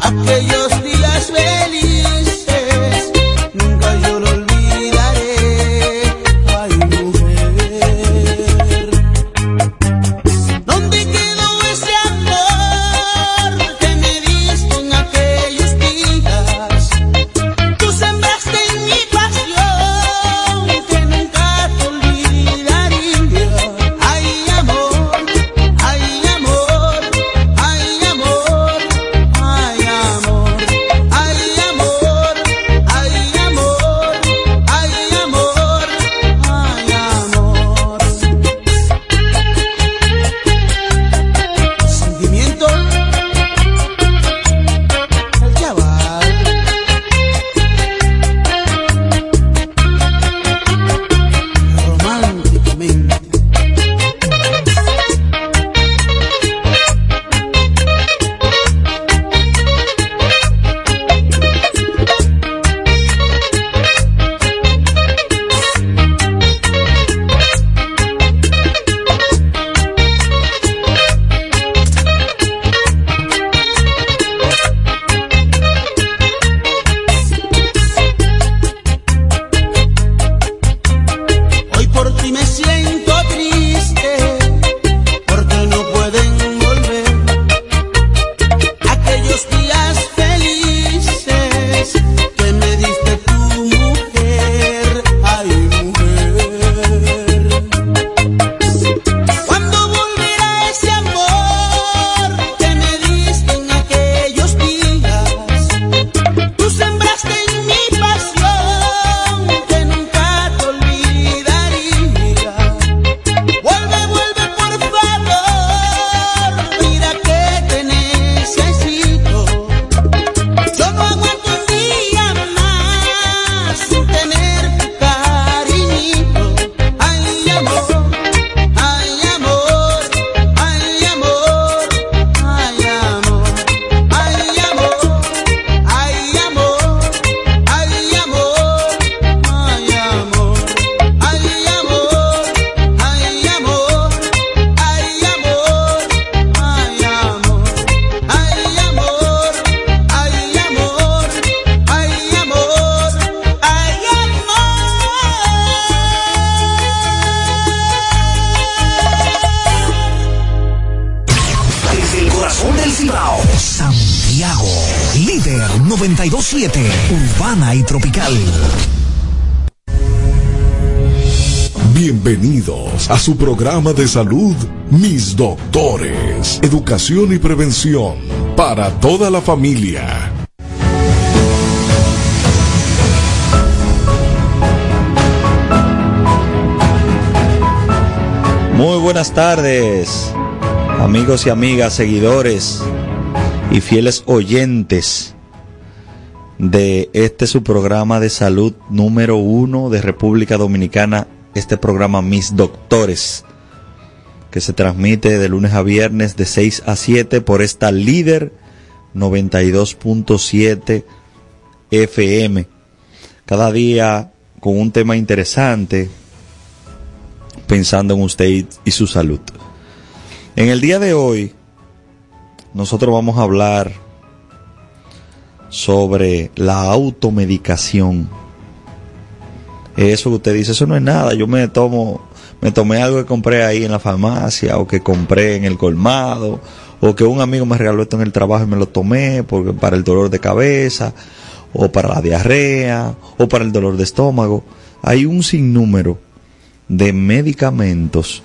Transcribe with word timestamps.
a 0.00 1.85
su 173.26 173.36
programa 173.36 173.92
de 173.92 174.06
salud 174.06 174.54
Mis 174.88 175.34
Doctores, 175.34 176.60
Educación 176.62 177.34
y 177.34 177.40
Prevención 177.40 178.14
para 178.54 178.88
toda 179.00 179.30
la 179.30 179.40
familia. 179.40 180.32
Muy 188.76 189.00
buenas 189.00 189.34
tardes, 189.34 190.32
amigos 191.00 191.48
y 191.48 191.50
amigas, 191.50 191.94
seguidores 191.94 192.80
y 193.72 193.80
fieles 193.80 194.22
oyentes 194.26 195.34
de 196.58 197.10
este 197.12 197.48
su 197.48 197.64
programa 197.64 198.20
de 198.20 198.30
salud 198.30 198.74
número 198.88 199.36
uno 199.36 199.90
de 199.90 200.00
República 200.00 200.56
Dominicana 200.56 201.26
este 201.56 201.78
programa 201.78 202.20
Mis 202.20 202.54
Doctores, 202.54 203.44
que 204.50 204.60
se 204.60 204.74
transmite 204.74 205.38
de 205.38 205.48
lunes 205.48 205.72
a 205.72 205.82
viernes 205.82 206.36
de 206.36 206.44
6 206.44 206.82
a 206.84 206.96
7 206.96 207.40
por 207.40 207.62
esta 207.62 207.90
líder 207.90 208.52
92.7 209.14 211.04
FM. 211.90 212.66
Cada 213.46 213.72
día 213.72 214.32
con 214.60 214.78
un 214.78 214.92
tema 214.92 215.16
interesante, 215.16 216.10
pensando 217.66 218.12
en 218.14 218.20
usted 218.20 218.66
y 218.84 218.90
su 218.90 219.06
salud. 219.06 219.40
En 220.56 220.68
el 220.68 220.82
día 220.82 220.98
de 220.98 221.14
hoy, 221.14 221.54
nosotros 222.74 223.14
vamos 223.14 223.38
a 223.38 223.42
hablar 223.42 223.92
sobre 225.70 226.50
la 226.54 226.82
automedicación 226.82 228.28
eso 229.96 230.30
que 230.30 230.36
usted 230.36 230.54
dice, 230.54 230.72
eso 230.72 230.86
no 230.86 230.94
es 230.94 231.02
nada, 231.02 231.32
yo 231.34 231.46
me 231.46 231.68
tomo, 231.68 232.20
me 232.60 232.70
tomé 232.70 233.02
algo 233.02 233.18
que 233.18 233.24
compré 233.24 233.64
ahí 233.64 233.84
en 233.84 233.90
la 233.90 233.98
farmacia 233.98 234.78
o 234.78 234.86
que 234.86 235.00
compré 235.00 235.56
en 235.56 235.64
el 235.64 235.78
colmado 235.78 236.60
o 237.00 237.14
que 237.14 237.24
un 237.24 237.40
amigo 237.40 237.66
me 237.66 237.78
regaló 237.78 238.02
esto 238.02 238.16
en 238.16 238.22
el 238.22 238.32
trabajo 238.32 238.64
y 238.64 238.68
me 238.68 238.76
lo 238.76 238.86
tomé 238.86 239.42
porque 239.42 239.72
para 239.72 239.96
el 239.96 240.04
dolor 240.04 240.30
de 240.30 240.38
cabeza 240.38 241.14
o 241.72 241.90
para 241.90 242.08
la 242.08 242.20
diarrea 242.20 243.14
o 243.38 243.48
para 243.48 243.64
el 243.64 243.72
dolor 243.72 243.96
de 243.96 244.04
estómago. 244.04 244.64
Hay 245.02 245.26
un 245.26 245.42
sinnúmero 245.42 246.18
de 246.88 247.12
medicamentos 247.12 248.42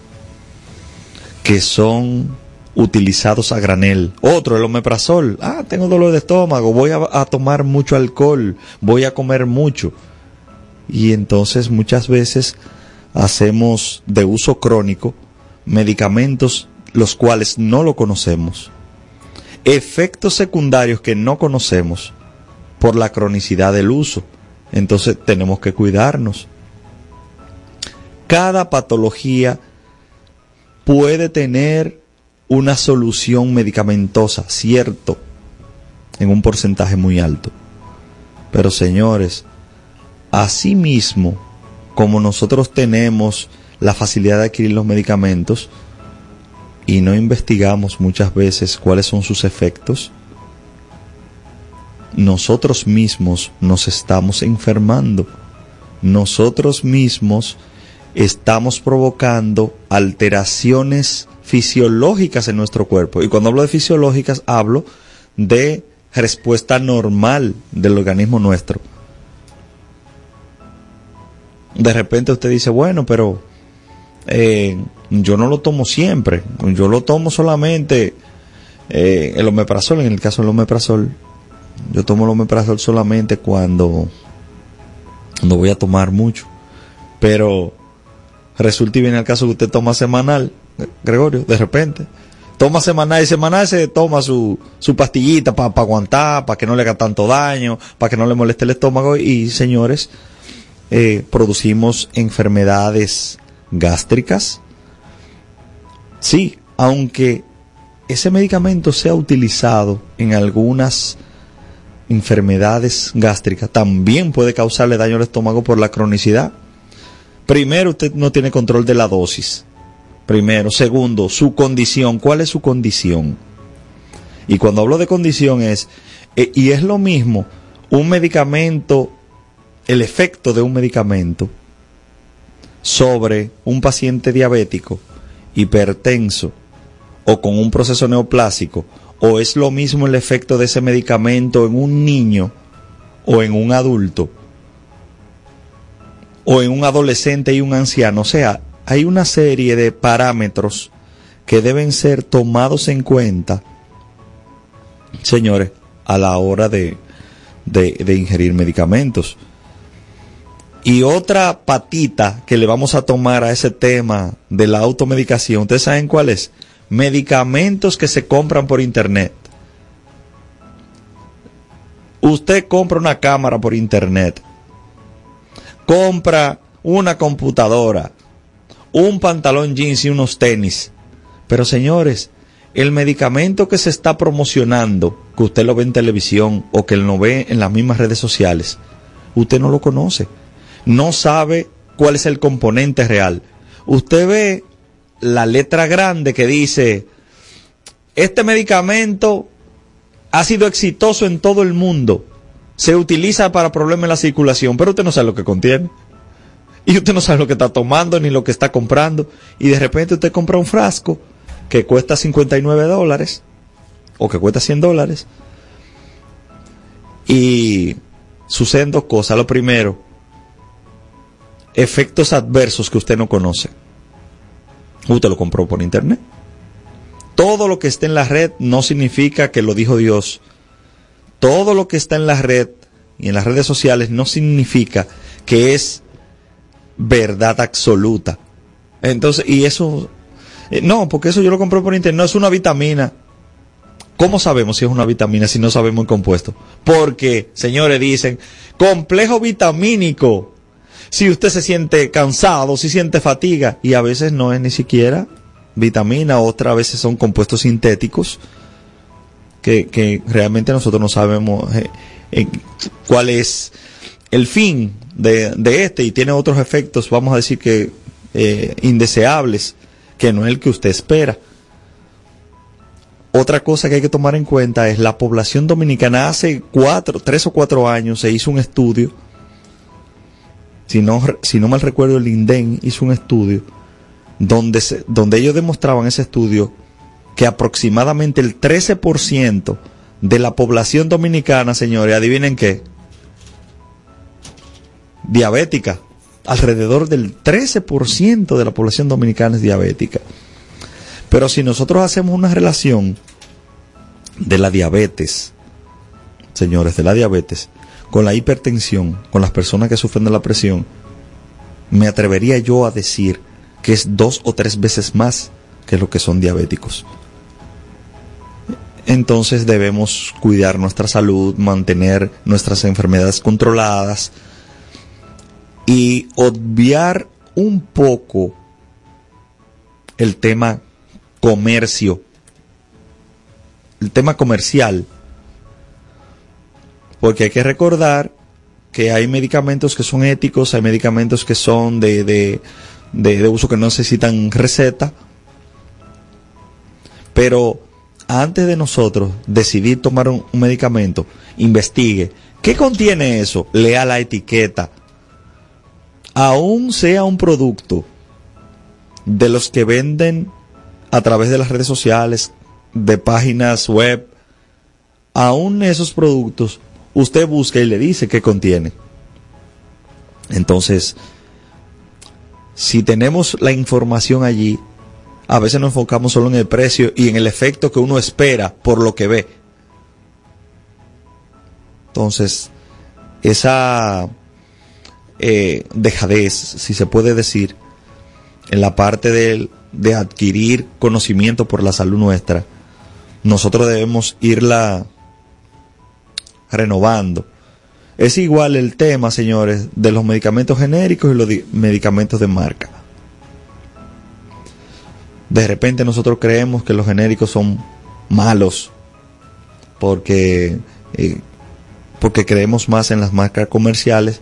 que 1.43 1.61
son 1.61 2.35
utilizados 2.75 3.51
a 3.51 3.59
granel. 3.59 4.13
Otro, 4.21 4.57
el 4.57 4.63
omeprazol. 4.63 5.37
Ah, 5.41 5.63
tengo 5.67 5.87
dolor 5.87 6.11
de 6.11 6.19
estómago, 6.19 6.73
voy 6.73 6.91
a, 6.91 6.99
a 7.11 7.25
tomar 7.25 7.63
mucho 7.63 7.95
alcohol, 7.95 8.57
voy 8.79 9.03
a 9.05 9.13
comer 9.13 9.45
mucho 9.45 9.91
y 10.91 11.13
entonces 11.13 11.71
muchas 11.71 12.07
veces 12.07 12.55
hacemos 13.13 14.03
de 14.05 14.25
uso 14.25 14.59
crónico 14.59 15.13
medicamentos 15.65 16.67
los 16.93 17.15
cuales 17.15 17.57
no 17.57 17.83
lo 17.83 17.95
conocemos, 17.95 18.69
efectos 19.63 20.33
secundarios 20.33 21.01
que 21.01 21.15
no 21.15 21.37
conocemos 21.37 22.13
por 22.79 22.95
la 22.95 23.11
cronicidad 23.11 23.71
del 23.71 23.91
uso. 23.91 24.23
Entonces 24.71 25.17
tenemos 25.25 25.59
que 25.59 25.73
cuidarnos. 25.73 26.47
Cada 28.27 28.69
patología 28.69 29.59
puede 30.83 31.29
tener 31.29 32.01
una 32.47 32.75
solución 32.75 33.53
medicamentosa, 33.53 34.45
cierto, 34.49 35.17
en 36.19 36.29
un 36.29 36.41
porcentaje 36.41 36.95
muy 36.95 37.19
alto. 37.19 37.51
Pero 38.51 38.71
señores, 38.71 39.45
Asimismo, 40.31 41.37
como 41.93 42.19
nosotros 42.19 42.71
tenemos 42.71 43.49
la 43.79 43.93
facilidad 43.93 44.39
de 44.39 44.45
adquirir 44.45 44.71
los 44.71 44.85
medicamentos 44.85 45.69
y 46.85 47.01
no 47.01 47.15
investigamos 47.15 47.99
muchas 47.99 48.33
veces 48.33 48.77
cuáles 48.77 49.05
son 49.05 49.23
sus 49.23 49.43
efectos, 49.43 50.11
nosotros 52.15 52.87
mismos 52.87 53.51
nos 53.61 53.87
estamos 53.87 54.43
enfermando. 54.43 55.27
Nosotros 56.01 56.83
mismos 56.83 57.57
estamos 58.15 58.79
provocando 58.79 59.75
alteraciones 59.89 61.27
fisiológicas 61.43 62.47
en 62.47 62.57
nuestro 62.57 62.87
cuerpo. 62.87 63.23
Y 63.23 63.27
cuando 63.27 63.49
hablo 63.49 63.61
de 63.61 63.67
fisiológicas, 63.67 64.43
hablo 64.45 64.85
de 65.37 65.83
respuesta 66.13 66.79
normal 66.79 67.55
del 67.71 67.97
organismo 67.97 68.39
nuestro. 68.39 68.81
De 71.75 71.93
repente 71.93 72.31
usted 72.31 72.49
dice, 72.49 72.69
bueno, 72.69 73.05
pero 73.05 73.41
eh, 74.27 74.77
yo 75.09 75.37
no 75.37 75.47
lo 75.47 75.59
tomo 75.59 75.85
siempre, 75.85 76.43
yo 76.73 76.87
lo 76.87 77.03
tomo 77.03 77.31
solamente 77.31 78.13
eh, 78.89 79.33
el 79.35 79.47
omeprazol, 79.47 80.01
en 80.01 80.11
el 80.11 80.19
caso 80.19 80.41
del 80.41 80.49
omeprazol, 80.49 81.11
yo 81.91 82.03
tomo 82.03 82.25
el 82.25 82.31
omeprazol 82.31 82.79
solamente 82.79 83.37
cuando 83.37 84.09
no 85.43 85.55
voy 85.55 85.69
a 85.69 85.75
tomar 85.75 86.11
mucho, 86.11 86.45
pero 87.19 87.73
resulta 88.57 88.99
y 88.99 89.01
viene 89.01 89.17
el 89.17 89.23
caso 89.23 89.45
que 89.45 89.51
usted 89.51 89.69
toma 89.69 89.93
semanal, 89.93 90.51
Gregorio, 91.03 91.43
de 91.47 91.57
repente, 91.57 92.05
toma 92.61 92.79
semanal 92.79 93.23
y 93.23 93.25
semanal 93.25 93.67
se 93.67 93.87
toma 93.87 94.21
su, 94.21 94.59
su 94.77 94.95
pastillita 94.95 95.55
para 95.55 95.73
aguantar, 95.75 96.45
para 96.45 96.57
que 96.57 96.67
no 96.67 96.75
le 96.75 96.83
haga 96.83 96.95
tanto 96.95 97.25
daño, 97.25 97.79
para 97.97 98.09
que 98.09 98.17
no 98.17 98.27
le 98.27 98.35
moleste 98.35 98.65
el 98.65 98.71
estómago. 98.71 99.15
Y 99.17 99.49
señores, 99.49 100.11
eh, 100.91 101.23
producimos 101.29 102.09
enfermedades 102.13 103.39
gástricas. 103.71 104.61
Sí, 106.19 106.59
aunque 106.77 107.43
ese 108.07 108.29
medicamento 108.29 108.91
sea 108.91 109.15
utilizado 109.15 110.01
en 110.17 110.33
algunas 110.33 111.17
enfermedades 112.09 113.11
gástricas, 113.15 113.69
también 113.69 114.33
puede 114.33 114.53
causarle 114.53 114.97
daño 114.97 115.15
al 115.15 115.21
estómago 115.21 115.63
por 115.63 115.79
la 115.79 115.89
cronicidad. 115.89 116.51
Primero, 117.45 117.91
usted 117.91 118.13
no 118.13 118.31
tiene 118.31 118.51
control 118.51 118.85
de 118.85 118.93
la 118.93 119.07
dosis. 119.07 119.65
Primero. 120.25 120.71
Segundo, 120.71 121.29
su 121.29 121.55
condición. 121.55 122.19
¿Cuál 122.19 122.41
es 122.41 122.49
su 122.49 122.61
condición? 122.61 123.37
Y 124.47 124.57
cuando 124.57 124.81
hablo 124.81 124.97
de 124.97 125.07
condición 125.07 125.61
es, 125.61 125.87
eh, 126.35 126.51
y 126.53 126.71
es 126.71 126.83
lo 126.83 126.97
mismo, 126.97 127.45
un 127.89 128.09
medicamento, 128.09 129.11
el 129.91 130.01
efecto 130.01 130.53
de 130.53 130.61
un 130.61 130.71
medicamento 130.71 131.49
sobre 132.81 133.51
un 133.65 133.81
paciente 133.81 134.31
diabético, 134.31 135.01
hipertenso 135.53 136.53
o 137.25 137.41
con 137.41 137.59
un 137.59 137.69
proceso 137.69 138.07
neoplásico, 138.07 138.85
o 139.19 139.41
es 139.41 139.57
lo 139.57 139.69
mismo 139.69 140.07
el 140.07 140.15
efecto 140.15 140.57
de 140.57 140.63
ese 140.63 140.79
medicamento 140.79 141.65
en 141.65 141.75
un 141.75 142.05
niño 142.05 142.53
o 143.25 143.43
en 143.43 143.51
un 143.51 143.73
adulto, 143.73 144.29
o 146.45 146.61
en 146.61 146.71
un 146.71 146.85
adolescente 146.85 147.53
y 147.53 147.59
un 147.59 147.73
anciano. 147.73 148.21
O 148.21 148.25
sea, 148.25 148.61
hay 148.85 149.03
una 149.03 149.25
serie 149.25 149.75
de 149.75 149.91
parámetros 149.91 150.89
que 151.45 151.61
deben 151.61 151.91
ser 151.91 152.23
tomados 152.23 152.87
en 152.87 153.03
cuenta, 153.03 153.61
señores, 155.21 155.71
a 156.05 156.17
la 156.17 156.37
hora 156.37 156.69
de, 156.69 156.95
de, 157.65 158.15
ingerir 158.15 158.53
medicamentos. 158.53 159.35
Y 160.83 161.03
otra 161.03 161.61
patita 161.63 162.41
que 162.45 162.57
le 162.57 162.65
vamos 162.65 162.95
a 162.95 163.03
tomar 163.03 163.43
a 163.43 163.51
ese 163.51 163.69
tema 163.69 164.33
de 164.49 164.65
la 164.65 164.79
automedicación, 164.79 165.63
¿ustedes 165.63 165.83
saben 165.83 166.07
cuál 166.07 166.29
es? 166.29 166.51
Medicamentos 166.89 167.97
que 167.97 168.07
se 168.07 168.25
compran 168.25 168.65
por 168.65 168.81
internet. 168.81 169.31
Usted 172.19 172.67
compra 172.67 172.99
una 172.99 173.19
cámara 173.19 173.59
por 173.59 173.73
internet, 173.73 174.41
compra 175.85 176.59
una 176.83 177.17
computadora, 177.17 178.11
un 178.91 179.19
pantalón 179.19 179.75
jeans 179.75 180.05
y 180.05 180.09
unos 180.09 180.39
tenis. 180.39 180.91
Pero 181.47 181.63
señores, 181.63 182.31
el 182.73 182.91
medicamento 182.91 183.67
que 183.67 183.77
se 183.77 183.89
está 183.89 184.17
promocionando, 184.17 185.19
que 185.37 185.43
usted 185.43 185.65
lo 185.65 185.75
ve 185.75 185.83
en 185.83 185.93
televisión 185.93 186.65
o 186.71 186.85
que 186.85 186.97
lo 186.97 187.17
ve 187.19 187.47
en 187.49 187.59
las 187.59 187.71
mismas 187.71 187.97
redes 187.97 188.19
sociales, 188.19 188.77
usted 189.35 189.59
no 189.59 189.69
lo 189.69 189.79
conoce 189.79 190.27
no 190.85 191.11
sabe 191.11 191.67
cuál 191.95 192.15
es 192.15 192.25
el 192.25 192.39
componente 192.39 193.07
real. 193.07 193.41
Usted 193.85 194.27
ve 194.27 194.63
la 195.19 195.45
letra 195.45 195.87
grande 195.87 196.33
que 196.33 196.47
dice, 196.47 197.07
este 198.15 198.43
medicamento 198.43 199.47
ha 200.31 200.43
sido 200.43 200.67
exitoso 200.67 201.25
en 201.25 201.39
todo 201.39 201.61
el 201.61 201.73
mundo, 201.73 202.25
se 202.75 202.95
utiliza 202.95 203.51
para 203.51 203.71
problemas 203.71 204.05
en 204.05 204.09
la 204.09 204.17
circulación, 204.17 204.77
pero 204.77 204.91
usted 204.91 205.03
no 205.03 205.11
sabe 205.11 205.27
lo 205.27 205.35
que 205.35 205.43
contiene. 205.43 205.89
Y 206.85 206.97
usted 206.97 207.13
no 207.13 207.21
sabe 207.21 207.39
lo 207.39 207.47
que 207.47 207.53
está 207.53 207.69
tomando 207.69 208.19
ni 208.19 208.29
lo 208.29 208.43
que 208.43 208.51
está 208.51 208.71
comprando. 208.71 209.29
Y 209.59 209.69
de 209.69 209.79
repente 209.79 210.15
usted 210.15 210.31
compra 210.31 210.57
un 210.57 210.65
frasco 210.65 211.19
que 211.69 211.85
cuesta 211.85 212.15
59 212.15 212.83
dólares 212.85 213.43
o 214.17 214.27
que 214.27 214.39
cuesta 214.39 214.59
100 214.59 214.81
dólares. 214.81 215.27
Y 217.27 217.97
suceden 218.47 218.89
dos 218.91 219.03
cosas. 219.03 219.37
Lo 219.37 219.45
primero, 219.45 220.01
efectos 221.73 222.33
adversos 222.33 222.89
que 222.89 222.97
usted 222.97 223.17
no 223.17 223.27
conoce. 223.27 223.69
Usted 225.07 225.29
lo 225.29 225.37
compró 225.37 225.67
por 225.67 225.81
internet. 225.81 226.19
Todo 227.35 227.67
lo 227.67 227.79
que 227.79 227.87
esté 227.87 228.05
en 228.05 228.13
la 228.13 228.25
red 228.25 228.51
no 228.59 228.81
significa 228.81 229.51
que 229.51 229.61
lo 229.61 229.73
dijo 229.73 229.97
Dios. 229.97 230.41
Todo 231.39 231.73
lo 231.73 231.87
que 231.87 231.97
está 231.97 232.15
en 232.15 232.27
la 232.27 232.41
red 232.41 232.69
y 233.17 233.29
en 233.29 233.35
las 233.35 233.45
redes 233.45 233.65
sociales 233.65 234.09
no 234.09 234.25
significa 234.25 235.07
que 235.45 235.73
es 235.73 236.03
verdad 236.97 237.59
absoluta. 237.61 238.37
Entonces, 239.01 239.45
y 239.47 239.65
eso, 239.65 240.09
eh, 240.69 240.81
no, 240.81 241.09
porque 241.09 241.29
eso 241.29 241.41
yo 241.41 241.49
lo 241.49 241.57
compré 241.57 241.81
por 241.81 241.95
internet, 241.95 242.17
no 242.17 242.23
es 242.25 242.35
una 242.35 242.49
vitamina. 242.49 243.13
¿Cómo 244.17 244.37
sabemos 244.37 244.77
si 244.77 244.85
es 244.85 244.91
una 244.91 245.05
vitamina 245.05 245.47
si 245.47 245.57
no 245.57 245.71
sabemos 245.71 246.03
el 246.03 246.07
compuesto? 246.07 246.53
Porque, 246.83 247.49
señores, 247.53 247.99
dicen, 247.99 248.37
complejo 248.77 249.39
vitamínico 249.39 250.53
si 251.11 251.29
usted 251.29 251.49
se 251.49 251.61
siente 251.61 252.09
cansado, 252.09 252.77
si 252.77 252.89
siente 252.89 253.19
fatiga, 253.19 253.77
y 253.83 253.95
a 253.95 254.01
veces 254.01 254.31
no 254.31 254.53
es 254.53 254.61
ni 254.61 254.71
siquiera 254.71 255.27
vitamina, 255.75 256.39
otras 256.39 256.73
veces 256.73 257.01
son 257.01 257.17
compuestos 257.17 257.61
sintéticos, 257.61 258.39
que, 259.61 260.23
realmente 260.25 260.71
nosotros 260.71 261.01
no 261.01 261.09
sabemos 261.09 261.69
eh, 262.31 262.47
cuál 263.07 263.29
es 263.29 263.73
el 264.31 264.47
fin 264.47 264.93
de, 265.13 265.53
este 265.83 266.03
y 266.03 266.11
tiene 266.11 266.31
otros 266.31 266.57
efectos, 266.57 267.09
vamos 267.09 267.33
a 267.33 267.35
decir 267.35 267.59
que 267.59 267.91
eh, 268.33 268.73
indeseables, 268.81 269.75
que 270.17 270.31
no 270.31 270.45
es 270.45 270.47
el 270.47 270.59
que 270.61 270.69
usted 270.69 270.89
espera. 270.89 271.37
Otra 273.33 273.61
cosa 273.61 273.89
que 273.89 273.95
hay 273.95 274.01
que 274.01 274.09
tomar 274.09 274.35
en 274.35 274.45
cuenta 274.45 274.87
es 274.87 274.97
la 274.97 275.17
población 275.17 275.67
dominicana. 275.67 276.29
Hace 276.29 276.61
cuatro, 276.61 277.19
tres 277.19 277.45
o 277.47 277.51
cuatro 277.51 277.89
años 277.89 278.21
se 278.21 278.31
hizo 278.31 278.49
un 278.49 278.59
estudio 278.59 279.13
si 280.91 281.01
no, 281.01 281.21
si 281.41 281.61
no 281.61 281.69
mal 281.69 281.79
recuerdo, 281.79 282.17
el 282.17 282.27
INDEN 282.27 282.79
hizo 282.81 283.05
un 283.05 283.13
estudio 283.13 283.61
donde, 284.39 284.83
donde 285.07 285.37
ellos 285.37 285.55
demostraban 285.55 286.05
ese 286.05 286.23
estudio 286.23 286.73
que 287.37 287.47
aproximadamente 287.47 288.41
el 288.41 288.59
13% 288.59 289.77
de 290.19 290.39
la 290.39 290.53
población 290.53 291.07
dominicana, 291.07 291.73
señores, 291.75 292.13
adivinen 292.13 292.57
qué, 292.57 292.83
diabética. 295.23 295.99
Alrededor 296.45 297.07
del 297.07 297.41
13% 297.41 298.57
de 298.57 298.65
la 298.65 298.71
población 298.71 299.07
dominicana 299.07 299.55
es 299.55 299.61
diabética. 299.61 300.19
Pero 301.29 301.47
si 301.47 301.63
nosotros 301.63 302.03
hacemos 302.03 302.35
una 302.35 302.53
relación 302.53 303.15
de 304.39 304.57
la 304.57 304.69
diabetes, 304.71 305.53
señores, 306.53 306.97
de 306.97 307.03
la 307.03 307.13
diabetes, 307.13 307.69
con 308.11 308.25
la 308.25 308.33
hipertensión, 308.33 309.17
con 309.31 309.41
las 309.41 309.51
personas 309.51 309.89
que 309.89 309.97
sufren 309.97 310.25
de 310.25 310.31
la 310.31 310.41
presión, 310.41 310.85
me 311.89 312.07
atrevería 312.07 312.57
yo 312.59 312.85
a 312.85 312.91
decir 312.91 313.39
que 313.81 313.93
es 313.93 314.15
dos 314.15 314.41
o 314.43 314.53
tres 314.53 314.79
veces 314.79 315.15
más 315.15 315.49
que 315.85 315.97
lo 315.97 316.09
que 316.09 316.19
son 316.19 316.39
diabéticos. 316.39 317.05
Entonces 319.07 319.65
debemos 319.65 320.33
cuidar 320.41 320.77
nuestra 320.77 321.07
salud, 321.07 321.55
mantener 321.55 322.29
nuestras 322.45 322.83
enfermedades 322.83 323.39
controladas 323.39 324.31
y 325.85 326.27
obviar 326.35 327.27
un 327.55 327.81
poco 327.81 328.53
el 330.17 330.35
tema 330.35 330.81
comercio, 331.39 332.21
el 333.99 334.11
tema 334.11 334.37
comercial 334.37 335.05
porque 337.21 337.45
hay 337.45 337.49
que 337.51 337.63
recordar 337.63 338.31
que 338.91 339.11
hay 339.11 339.27
medicamentos 339.27 339.95
que 339.95 340.03
son 340.03 340.25
éticos, 340.25 340.73
hay 340.73 340.81
medicamentos 340.81 341.45
que 341.45 341.55
son 341.55 342.01
de, 342.01 342.25
de, 343.13 343.47
uso 343.47 343.69
que 343.69 343.77
no 343.77 343.85
necesitan 343.85 344.51
receta, 344.51 345.13
pero 347.33 347.79
antes 348.27 348.67
de 348.67 348.75
nosotros 348.75 349.31
decidir 349.47 350.01
tomar 350.01 350.27
un 350.27 350.43
medicamento, 350.51 351.25
investigue 351.57 352.31
qué 352.61 352.75
contiene 352.75 353.39
eso, 353.39 353.67
lea 353.71 354.03
la 354.03 354.19
etiqueta. 354.19 354.89
Aún 356.33 356.93
sea 356.93 357.23
un 357.23 357.37
producto 357.37 358.05
de 359.25 359.49
los 359.49 359.69
que 359.69 359.83
venden 359.83 360.49
a 361.11 361.21
través 361.21 361.49
de 361.49 361.57
las 361.57 361.69
redes 361.69 361.87
sociales, 361.87 362.51
de 362.93 363.17
páginas 363.17 363.87
web, 363.89 364.27
aún 365.33 365.83
esos 365.83 366.11
productos, 366.11 366.79
usted 367.13 367.47
busca 367.47 367.79
y 367.79 367.85
le 367.85 367.97
dice 367.97 368.27
qué 368.27 368.41
contiene. 368.41 368.93
Entonces, 370.49 371.15
si 372.75 373.03
tenemos 373.03 373.57
la 373.61 373.71
información 373.71 374.43
allí, 374.43 374.79
a 375.47 375.59
veces 375.59 375.79
nos 375.79 375.89
enfocamos 375.89 376.33
solo 376.33 376.47
en 376.47 376.55
el 376.55 376.67
precio 376.67 377.11
y 377.15 377.29
en 377.29 377.35
el 377.35 377.47
efecto 377.47 377.91
que 377.91 377.99
uno 377.99 378.17
espera 378.17 378.73
por 378.73 379.01
lo 379.01 379.15
que 379.15 379.27
ve. 379.27 379.47
Entonces, 382.07 382.69
esa 383.43 384.29
eh, 385.39 385.85
dejadez, 385.93 386.53
si 386.53 386.93
se 386.93 387.05
puede 387.05 387.33
decir, 387.33 387.75
en 388.69 388.81
la 388.81 388.95
parte 388.95 389.31
de, 389.31 389.69
de 389.91 390.15
adquirir 390.15 390.87
conocimiento 390.99 391.67
por 391.67 391.83
la 391.83 391.91
salud 391.91 392.17
nuestra, 392.17 392.65
nosotros 393.43 393.87
debemos 393.87 394.37
irla 394.39 395.05
renovando. 396.71 397.45
Es 398.17 398.37
igual 398.37 398.75
el 398.75 398.95
tema, 398.95 399.31
señores, 399.31 399.89
de 399.95 400.11
los 400.11 400.23
medicamentos 400.23 400.77
genéricos 400.77 401.31
y 401.31 401.35
los 401.35 401.49
medicamentos 401.71 402.39
de 402.39 402.47
marca. 402.47 402.89
De 405.49 405.67
repente 405.67 406.05
nosotros 406.05 406.37
creemos 406.39 406.83
que 406.83 406.93
los 406.93 407.05
genéricos 407.05 407.49
son 407.49 407.77
malos 408.29 408.91
porque, 409.99 410.79
eh, 411.15 411.37
porque 412.19 412.45
creemos 412.45 412.87
más 412.89 413.11
en 413.11 413.19
las 413.19 413.33
marcas 413.33 413.67
comerciales 413.67 414.41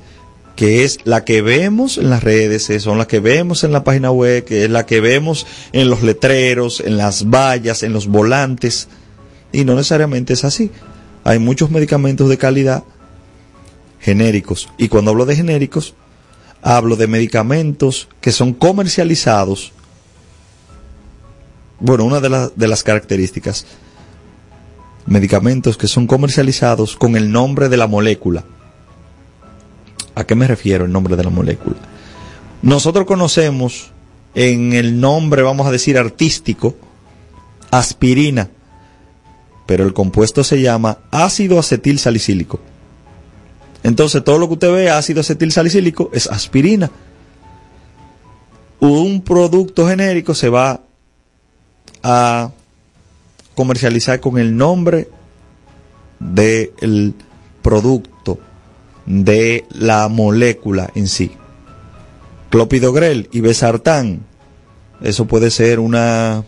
que 0.59 0.83
es 0.83 0.99
la 1.05 1.23
que 1.23 1.41
vemos 1.41 1.97
en 1.97 2.09
las 2.09 2.21
redes, 2.21 2.69
son 2.83 2.97
las 2.97 3.07
que 3.07 3.21
vemos 3.21 3.63
en 3.63 3.71
la 3.71 3.85
página 3.85 4.11
web, 4.11 4.43
que 4.43 4.65
es 4.65 4.69
la 4.69 4.85
que 4.85 4.99
vemos 4.99 5.47
en 5.71 5.89
los 5.89 6.03
letreros, 6.03 6.81
en 6.81 6.97
las 6.97 7.29
vallas, 7.29 7.81
en 7.81 7.93
los 7.93 8.07
volantes, 8.07 8.89
y 9.53 9.63
no 9.63 9.75
necesariamente 9.75 10.33
es 10.33 10.43
así. 10.43 10.69
Hay 11.23 11.39
muchos 11.39 11.71
medicamentos 11.71 12.29
de 12.29 12.37
calidad 12.37 12.83
genéricos, 13.99 14.69
y 14.77 14.87
cuando 14.87 15.11
hablo 15.11 15.25
de 15.25 15.35
genéricos, 15.35 15.93
hablo 16.61 16.95
de 16.95 17.07
medicamentos 17.07 18.07
que 18.21 18.31
son 18.31 18.53
comercializados. 18.53 19.73
Bueno, 21.79 22.05
una 22.05 22.19
de, 22.19 22.67
las 22.67 22.83
características, 22.83 23.65
medicamentos 25.05 25.77
que 25.77 25.87
son 25.87 26.07
comercializados 26.07 26.95
con 26.95 27.15
el 27.15 27.31
nombre 27.31 27.69
de 27.69 27.77
la 27.77 27.87
molécula 27.87 28.43
¿A 30.19 30.25
qué 30.25 30.35
me 30.35 30.47
refiero 30.47 30.83
el 30.83 30.91
nombre 30.91 31.15
de 31.15 31.23
la 31.23 31.29
molécula? 31.29 31.77
Nosotros 32.61 33.05
conocemos 33.05 33.91
en 34.35 34.73
el 34.73 34.99
nombre, 34.99 35.43
vamos 35.43 35.65
a 35.65 35.71
decir, 35.71 35.97
artístico, 35.97 36.75
aspirina, 37.71 38.49
pero 39.69 39.83
el 39.83 39.93
compuesto 39.93 40.43
se 40.43 40.59
llama 40.59 40.97
ácido 41.11 41.59
acetil 41.59 41.99
salicílico. 41.99 42.59
Entonces 43.83 44.23
todo 44.23 44.39
lo 44.39 44.47
que 44.47 44.53
usted 44.53 44.73
ve 44.73 44.89
ácido 44.89 45.21
acetil 45.21 45.51
salicílico 45.51 46.09
es 46.11 46.25
aspirina. 46.25 46.89
Un 48.79 49.21
producto 49.21 49.87
genérico 49.87 50.33
se 50.33 50.49
va 50.49 50.81
a 52.01 52.49
comercializar 53.53 54.19
con 54.19 54.39
el 54.39 54.57
nombre 54.57 55.07
del 56.19 57.13
producto 57.61 58.39
de 59.05 59.65
la 59.69 60.07
molécula 60.07 60.89
en 60.95 61.07
sí. 61.07 61.29
Clopidogrel 62.49 63.29
y 63.31 63.41
besartán, 63.41 64.21
eso 64.99 65.27
puede 65.27 65.51
ser 65.51 65.79
una 65.79 66.43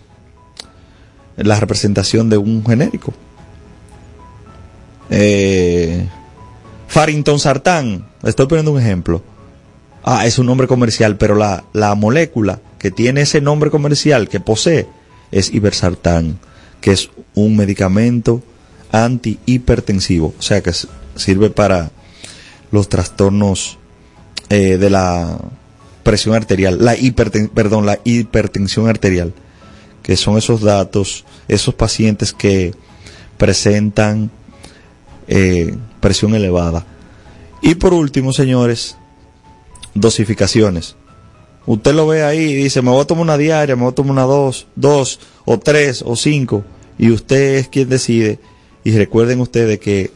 la 1.43 1.59
representación 1.59 2.29
de 2.29 2.37
un 2.37 2.65
genérico. 2.65 3.13
Eh, 5.09 6.07
Farrington 6.87 7.39
sartán, 7.39 8.07
estoy 8.23 8.47
poniendo 8.47 8.71
un 8.71 8.79
ejemplo. 8.79 9.21
Ah, 10.03 10.25
es 10.25 10.39
un 10.39 10.47
nombre 10.47 10.67
comercial, 10.67 11.17
pero 11.17 11.35
la, 11.35 11.63
la 11.73 11.93
molécula 11.95 12.59
que 12.79 12.91
tiene 12.91 13.21
ese 13.21 13.41
nombre 13.41 13.69
comercial 13.69 14.27
que 14.27 14.39
posee 14.39 14.87
es 15.31 15.53
ibersartán, 15.53 16.39
que 16.81 16.91
es 16.91 17.09
un 17.35 17.55
medicamento 17.55 18.41
antihipertensivo, 18.91 20.33
o 20.37 20.41
sea 20.41 20.61
que 20.61 20.71
sirve 21.15 21.49
para 21.49 21.91
los 22.71 22.89
trastornos 22.89 23.77
eh, 24.49 24.77
de 24.77 24.89
la 24.89 25.37
presión 26.03 26.35
arterial, 26.35 26.83
la 26.83 26.95
perdón, 27.53 27.85
la 27.85 27.99
hipertensión 28.03 28.87
arterial, 28.87 29.33
que 30.11 30.17
son 30.17 30.37
esos 30.37 30.59
datos, 30.59 31.23
esos 31.47 31.73
pacientes 31.73 32.33
que 32.33 32.73
presentan 33.37 34.29
eh, 35.29 35.73
presión 36.01 36.35
elevada. 36.35 36.85
Y 37.61 37.75
por 37.75 37.93
último, 37.93 38.33
señores, 38.33 38.97
dosificaciones. 39.93 40.97
Usted 41.65 41.93
lo 41.93 42.07
ve 42.07 42.23
ahí 42.23 42.39
y 42.39 42.55
dice, 42.55 42.81
me 42.81 42.91
voy 42.91 42.99
a 42.99 43.07
tomar 43.07 43.23
una 43.23 43.37
diaria, 43.37 43.77
me 43.77 43.83
voy 43.83 43.93
a 43.93 43.95
tomar 43.95 44.11
una 44.11 44.23
dos, 44.23 44.67
dos 44.75 45.21
o 45.45 45.57
tres 45.57 46.03
o 46.05 46.17
cinco, 46.17 46.65
y 46.97 47.09
usted 47.09 47.55
es 47.55 47.69
quien 47.69 47.87
decide. 47.87 48.37
Y 48.83 48.91
recuerden 48.97 49.39
ustedes 49.39 49.79
que 49.79 50.11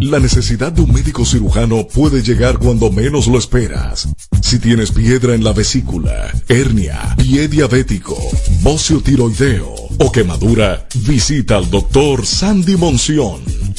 La 0.00 0.18
necesidad 0.18 0.72
de 0.72 0.80
un 0.80 0.92
médico 0.92 1.26
cirujano 1.26 1.86
puede 1.86 2.22
llegar 2.22 2.58
cuando 2.58 2.90
menos 2.90 3.26
lo 3.26 3.38
esperas. 3.38 4.08
Si 4.40 4.58
tienes 4.58 4.92
piedra 4.92 5.34
en 5.34 5.44
la 5.44 5.52
vesícula, 5.52 6.32
hernia, 6.48 7.14
pie 7.18 7.48
diabético, 7.48 8.16
bocio 8.62 9.02
tiroideo 9.02 9.74
o 9.98 10.10
quemadura, 10.10 10.88
visita 11.06 11.58
al 11.58 11.68
doctor 11.68 12.24
Sandy 12.24 12.78
Monción, 12.78 13.42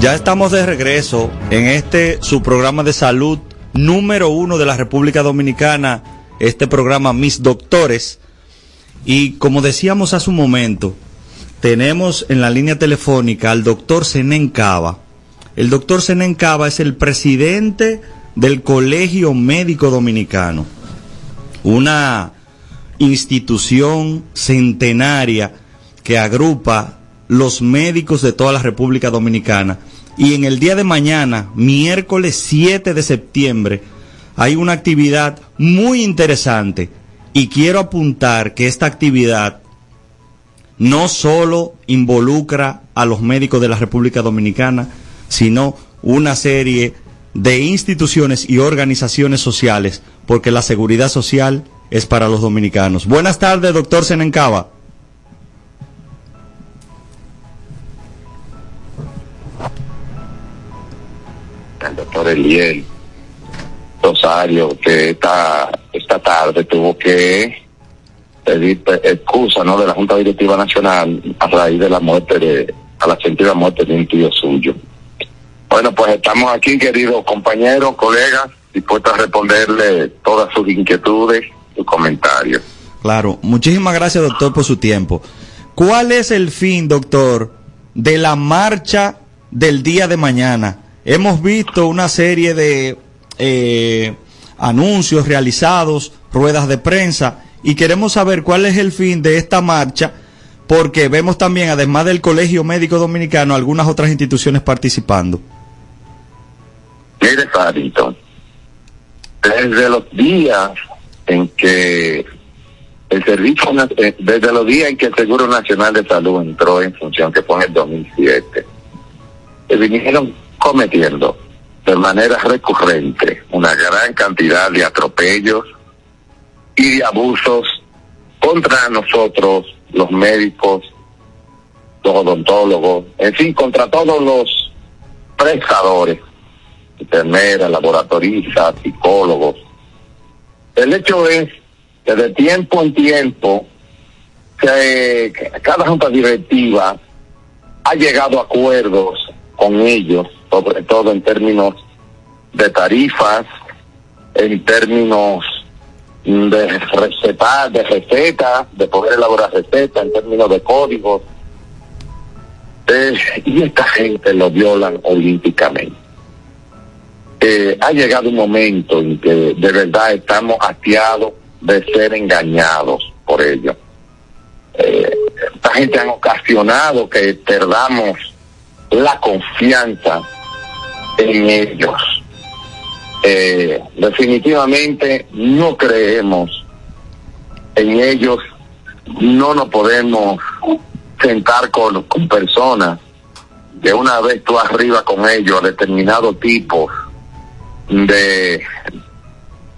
Ya 0.00 0.14
estamos 0.14 0.50
de 0.50 0.64
regreso 0.64 1.30
en 1.50 1.66
este 1.66 2.20
su 2.22 2.40
programa 2.40 2.82
de 2.82 2.94
salud 2.94 3.38
número 3.74 4.30
uno 4.30 4.56
de 4.56 4.64
la 4.64 4.74
República 4.74 5.22
Dominicana, 5.22 6.02
este 6.40 6.66
programa 6.66 7.12
Mis 7.12 7.42
Doctores. 7.42 8.18
Y 9.04 9.32
como 9.32 9.60
decíamos 9.60 10.14
hace 10.14 10.30
un 10.30 10.36
momento, 10.36 10.94
tenemos 11.60 12.24
en 12.30 12.40
la 12.40 12.48
línea 12.48 12.78
telefónica 12.78 13.50
al 13.50 13.62
doctor 13.62 14.06
Zenén 14.06 14.48
Cava. 14.48 15.00
El 15.54 15.68
doctor 15.68 16.00
Zenén 16.00 16.34
Cava 16.34 16.66
es 16.66 16.80
el 16.80 16.96
presidente 16.96 18.00
del 18.36 18.62
Colegio 18.62 19.34
Médico 19.34 19.90
Dominicano, 19.90 20.64
una 21.62 22.32
institución 22.96 24.24
centenaria 24.32 25.52
que 26.02 26.18
agrupa 26.18 27.00
los 27.28 27.60
médicos 27.60 28.22
de 28.22 28.32
toda 28.32 28.52
la 28.52 28.62
República 28.62 29.10
Dominicana. 29.10 29.78
Y 30.20 30.34
en 30.34 30.44
el 30.44 30.58
día 30.58 30.76
de 30.76 30.84
mañana, 30.84 31.48
miércoles 31.54 32.36
7 32.36 32.92
de 32.92 33.02
septiembre, 33.02 33.80
hay 34.36 34.54
una 34.54 34.72
actividad 34.72 35.38
muy 35.56 36.04
interesante. 36.04 36.90
Y 37.32 37.48
quiero 37.48 37.78
apuntar 37.78 38.52
que 38.52 38.66
esta 38.66 38.84
actividad 38.84 39.62
no 40.76 41.08
solo 41.08 41.72
involucra 41.86 42.82
a 42.94 43.06
los 43.06 43.22
médicos 43.22 43.62
de 43.62 43.68
la 43.68 43.76
República 43.76 44.20
Dominicana, 44.20 44.88
sino 45.30 45.74
una 46.02 46.36
serie 46.36 46.92
de 47.32 47.60
instituciones 47.60 48.46
y 48.46 48.58
organizaciones 48.58 49.40
sociales, 49.40 50.02
porque 50.26 50.50
la 50.50 50.60
seguridad 50.60 51.08
social 51.08 51.64
es 51.90 52.04
para 52.04 52.28
los 52.28 52.42
dominicanos. 52.42 53.06
Buenas 53.06 53.38
tardes, 53.38 53.72
doctor 53.72 54.04
Senencaba. 54.04 54.68
El 61.90 61.96
doctor 61.96 62.28
Eliel 62.28 62.84
Rosario, 64.02 64.76
que 64.80 65.10
esta, 65.10 65.70
esta 65.92 66.18
tarde 66.18 66.64
tuvo 66.64 66.96
que 66.96 67.62
pedir 68.44 68.82
excusa 69.02 69.62
¿no? 69.62 69.78
de 69.78 69.86
la 69.86 69.92
Junta 69.92 70.16
Directiva 70.16 70.56
Nacional 70.56 71.22
a 71.38 71.46
raíz 71.48 71.78
de 71.78 71.90
la 71.90 72.00
muerte 72.00 72.38
de, 72.38 72.74
a 72.98 73.06
la 73.06 73.18
sentida 73.18 73.54
muerte 73.54 73.84
de 73.84 73.94
un 73.94 74.06
tío 74.06 74.30
suyo. 74.32 74.74
Bueno, 75.68 75.94
pues 75.94 76.14
estamos 76.14 76.50
aquí, 76.52 76.78
queridos 76.78 77.24
compañeros, 77.24 77.94
colegas, 77.96 78.48
dispuestos 78.72 79.12
a 79.12 79.16
responderle 79.18 80.08
todas 80.24 80.52
sus 80.54 80.68
inquietudes, 80.68 81.42
sus 81.76 81.84
comentarios. 81.84 82.62
Claro, 83.02 83.38
muchísimas 83.42 83.94
gracias, 83.94 84.24
doctor, 84.24 84.52
por 84.52 84.64
su 84.64 84.76
tiempo. 84.76 85.22
¿Cuál 85.74 86.12
es 86.12 86.30
el 86.30 86.50
fin, 86.50 86.88
doctor, 86.88 87.52
de 87.94 88.18
la 88.18 88.36
marcha 88.36 89.20
del 89.50 89.82
día 89.82 90.08
de 90.08 90.16
mañana? 90.16 90.78
Hemos 91.04 91.42
visto 91.42 91.86
una 91.86 92.08
serie 92.08 92.54
de 92.54 92.96
eh, 93.38 94.14
anuncios 94.58 95.26
realizados, 95.26 96.12
ruedas 96.32 96.68
de 96.68 96.78
prensa, 96.78 97.44
y 97.62 97.74
queremos 97.74 98.12
saber 98.12 98.42
cuál 98.42 98.66
es 98.66 98.76
el 98.76 98.92
fin 98.92 99.22
de 99.22 99.36
esta 99.36 99.60
marcha, 99.60 100.12
porque 100.66 101.08
vemos 101.08 101.36
también, 101.36 101.70
además 101.70 102.04
del 102.04 102.20
Colegio 102.20 102.64
Médico 102.64 102.98
Dominicano, 102.98 103.54
algunas 103.54 103.86
otras 103.86 104.10
instituciones 104.10 104.62
participando. 104.62 105.40
Mire, 107.20 107.48
Farito, 107.48 108.14
desde 109.42 109.88
los 109.88 110.10
días 110.10 110.70
en 111.26 111.48
que 111.48 112.24
el 113.10 113.24
servicio, 113.24 113.70
eh, 113.96 114.14
desde 114.18 114.52
los 114.52 114.66
días 114.66 114.90
en 114.90 114.96
que 114.96 115.06
el 115.06 115.14
Seguro 115.14 115.46
Nacional 115.46 115.92
de 115.92 116.06
Salud 116.06 116.42
entró 116.42 116.80
en 116.80 116.94
función, 116.94 117.32
que 117.32 117.42
fue 117.42 117.56
en 117.56 117.62
el 117.62 117.72
2007, 117.72 118.66
se 119.68 119.76
vinieron 119.76 120.32
cometiendo 120.60 121.36
de 121.84 121.96
manera 121.96 122.38
recurrente 122.38 123.42
una 123.50 123.74
gran 123.74 124.12
cantidad 124.14 124.70
de 124.70 124.84
atropellos 124.84 125.64
y 126.76 126.98
de 126.98 127.04
abusos 127.04 127.66
contra 128.38 128.88
nosotros, 128.88 129.66
los 129.92 130.10
médicos, 130.10 130.84
los 132.04 132.14
odontólogos, 132.14 133.04
en 133.18 133.34
fin, 133.34 133.52
contra 133.52 133.90
todos 133.90 134.22
los 134.22 134.72
prestadores, 135.36 136.18
enfermeras, 136.98 137.70
laboratoristas, 137.70 138.74
psicólogos. 138.82 139.56
El 140.76 140.92
hecho 140.92 141.28
es 141.28 141.48
que 142.04 142.14
de 142.14 142.30
tiempo 142.30 142.82
en 142.82 142.94
tiempo, 142.94 143.66
que 144.58 145.32
cada 145.62 145.86
junta 145.86 146.08
directiva 146.08 146.96
ha 147.84 147.94
llegado 147.94 148.38
a 148.38 148.42
acuerdos 148.42 149.18
con 149.56 149.80
ellos, 149.80 150.26
sobre 150.50 150.82
todo 150.82 151.12
en 151.12 151.22
términos 151.22 151.74
de 152.52 152.68
tarifas, 152.70 153.46
en 154.34 154.64
términos 154.64 155.44
de 156.24 156.78
recetar, 156.78 157.70
de 157.70 157.82
recetas, 157.82 158.66
de 158.72 158.86
poder 158.88 159.14
elaborar 159.14 159.52
recetas, 159.52 160.04
en 160.04 160.12
términos 160.12 160.50
de 160.50 160.60
códigos. 160.60 161.22
Eh, 162.86 163.14
y 163.44 163.62
esta 163.62 163.84
gente 163.84 164.34
lo 164.34 164.50
violan 164.50 164.98
olímpicamente. 165.04 165.96
Eh, 167.40 167.78
ha 167.80 167.92
llegado 167.92 168.28
un 168.28 168.34
momento 168.34 168.98
en 168.98 169.18
que 169.18 169.54
de 169.56 169.72
verdad 169.72 170.12
estamos 170.12 170.56
hastiados 170.60 171.32
de 171.60 171.82
ser 171.84 172.12
engañados 172.14 173.12
por 173.24 173.40
ellos. 173.40 173.76
Eh, 174.74 175.10
esta 175.54 175.70
gente 175.70 175.98
ha 176.00 176.10
ocasionado 176.10 177.08
que 177.08 177.34
perdamos 177.34 178.18
la 178.90 179.18
confianza 179.20 180.20
en 181.28 181.50
ellos. 181.50 182.22
Eh, 183.22 183.80
definitivamente 183.96 185.26
no 185.32 185.76
creemos 185.76 186.64
en 187.74 188.00
ellos, 188.00 188.38
no 189.20 189.54
nos 189.54 189.68
podemos 189.68 190.40
sentar 191.20 191.70
con, 191.70 192.02
con 192.04 192.28
personas 192.28 192.98
de 193.74 193.92
una 193.92 194.20
vez 194.20 194.42
tú 194.44 194.58
arriba 194.58 195.04
con 195.04 195.28
ellos, 195.28 195.62
determinados 195.62 196.38
tipos 196.40 196.90
de, 197.88 198.62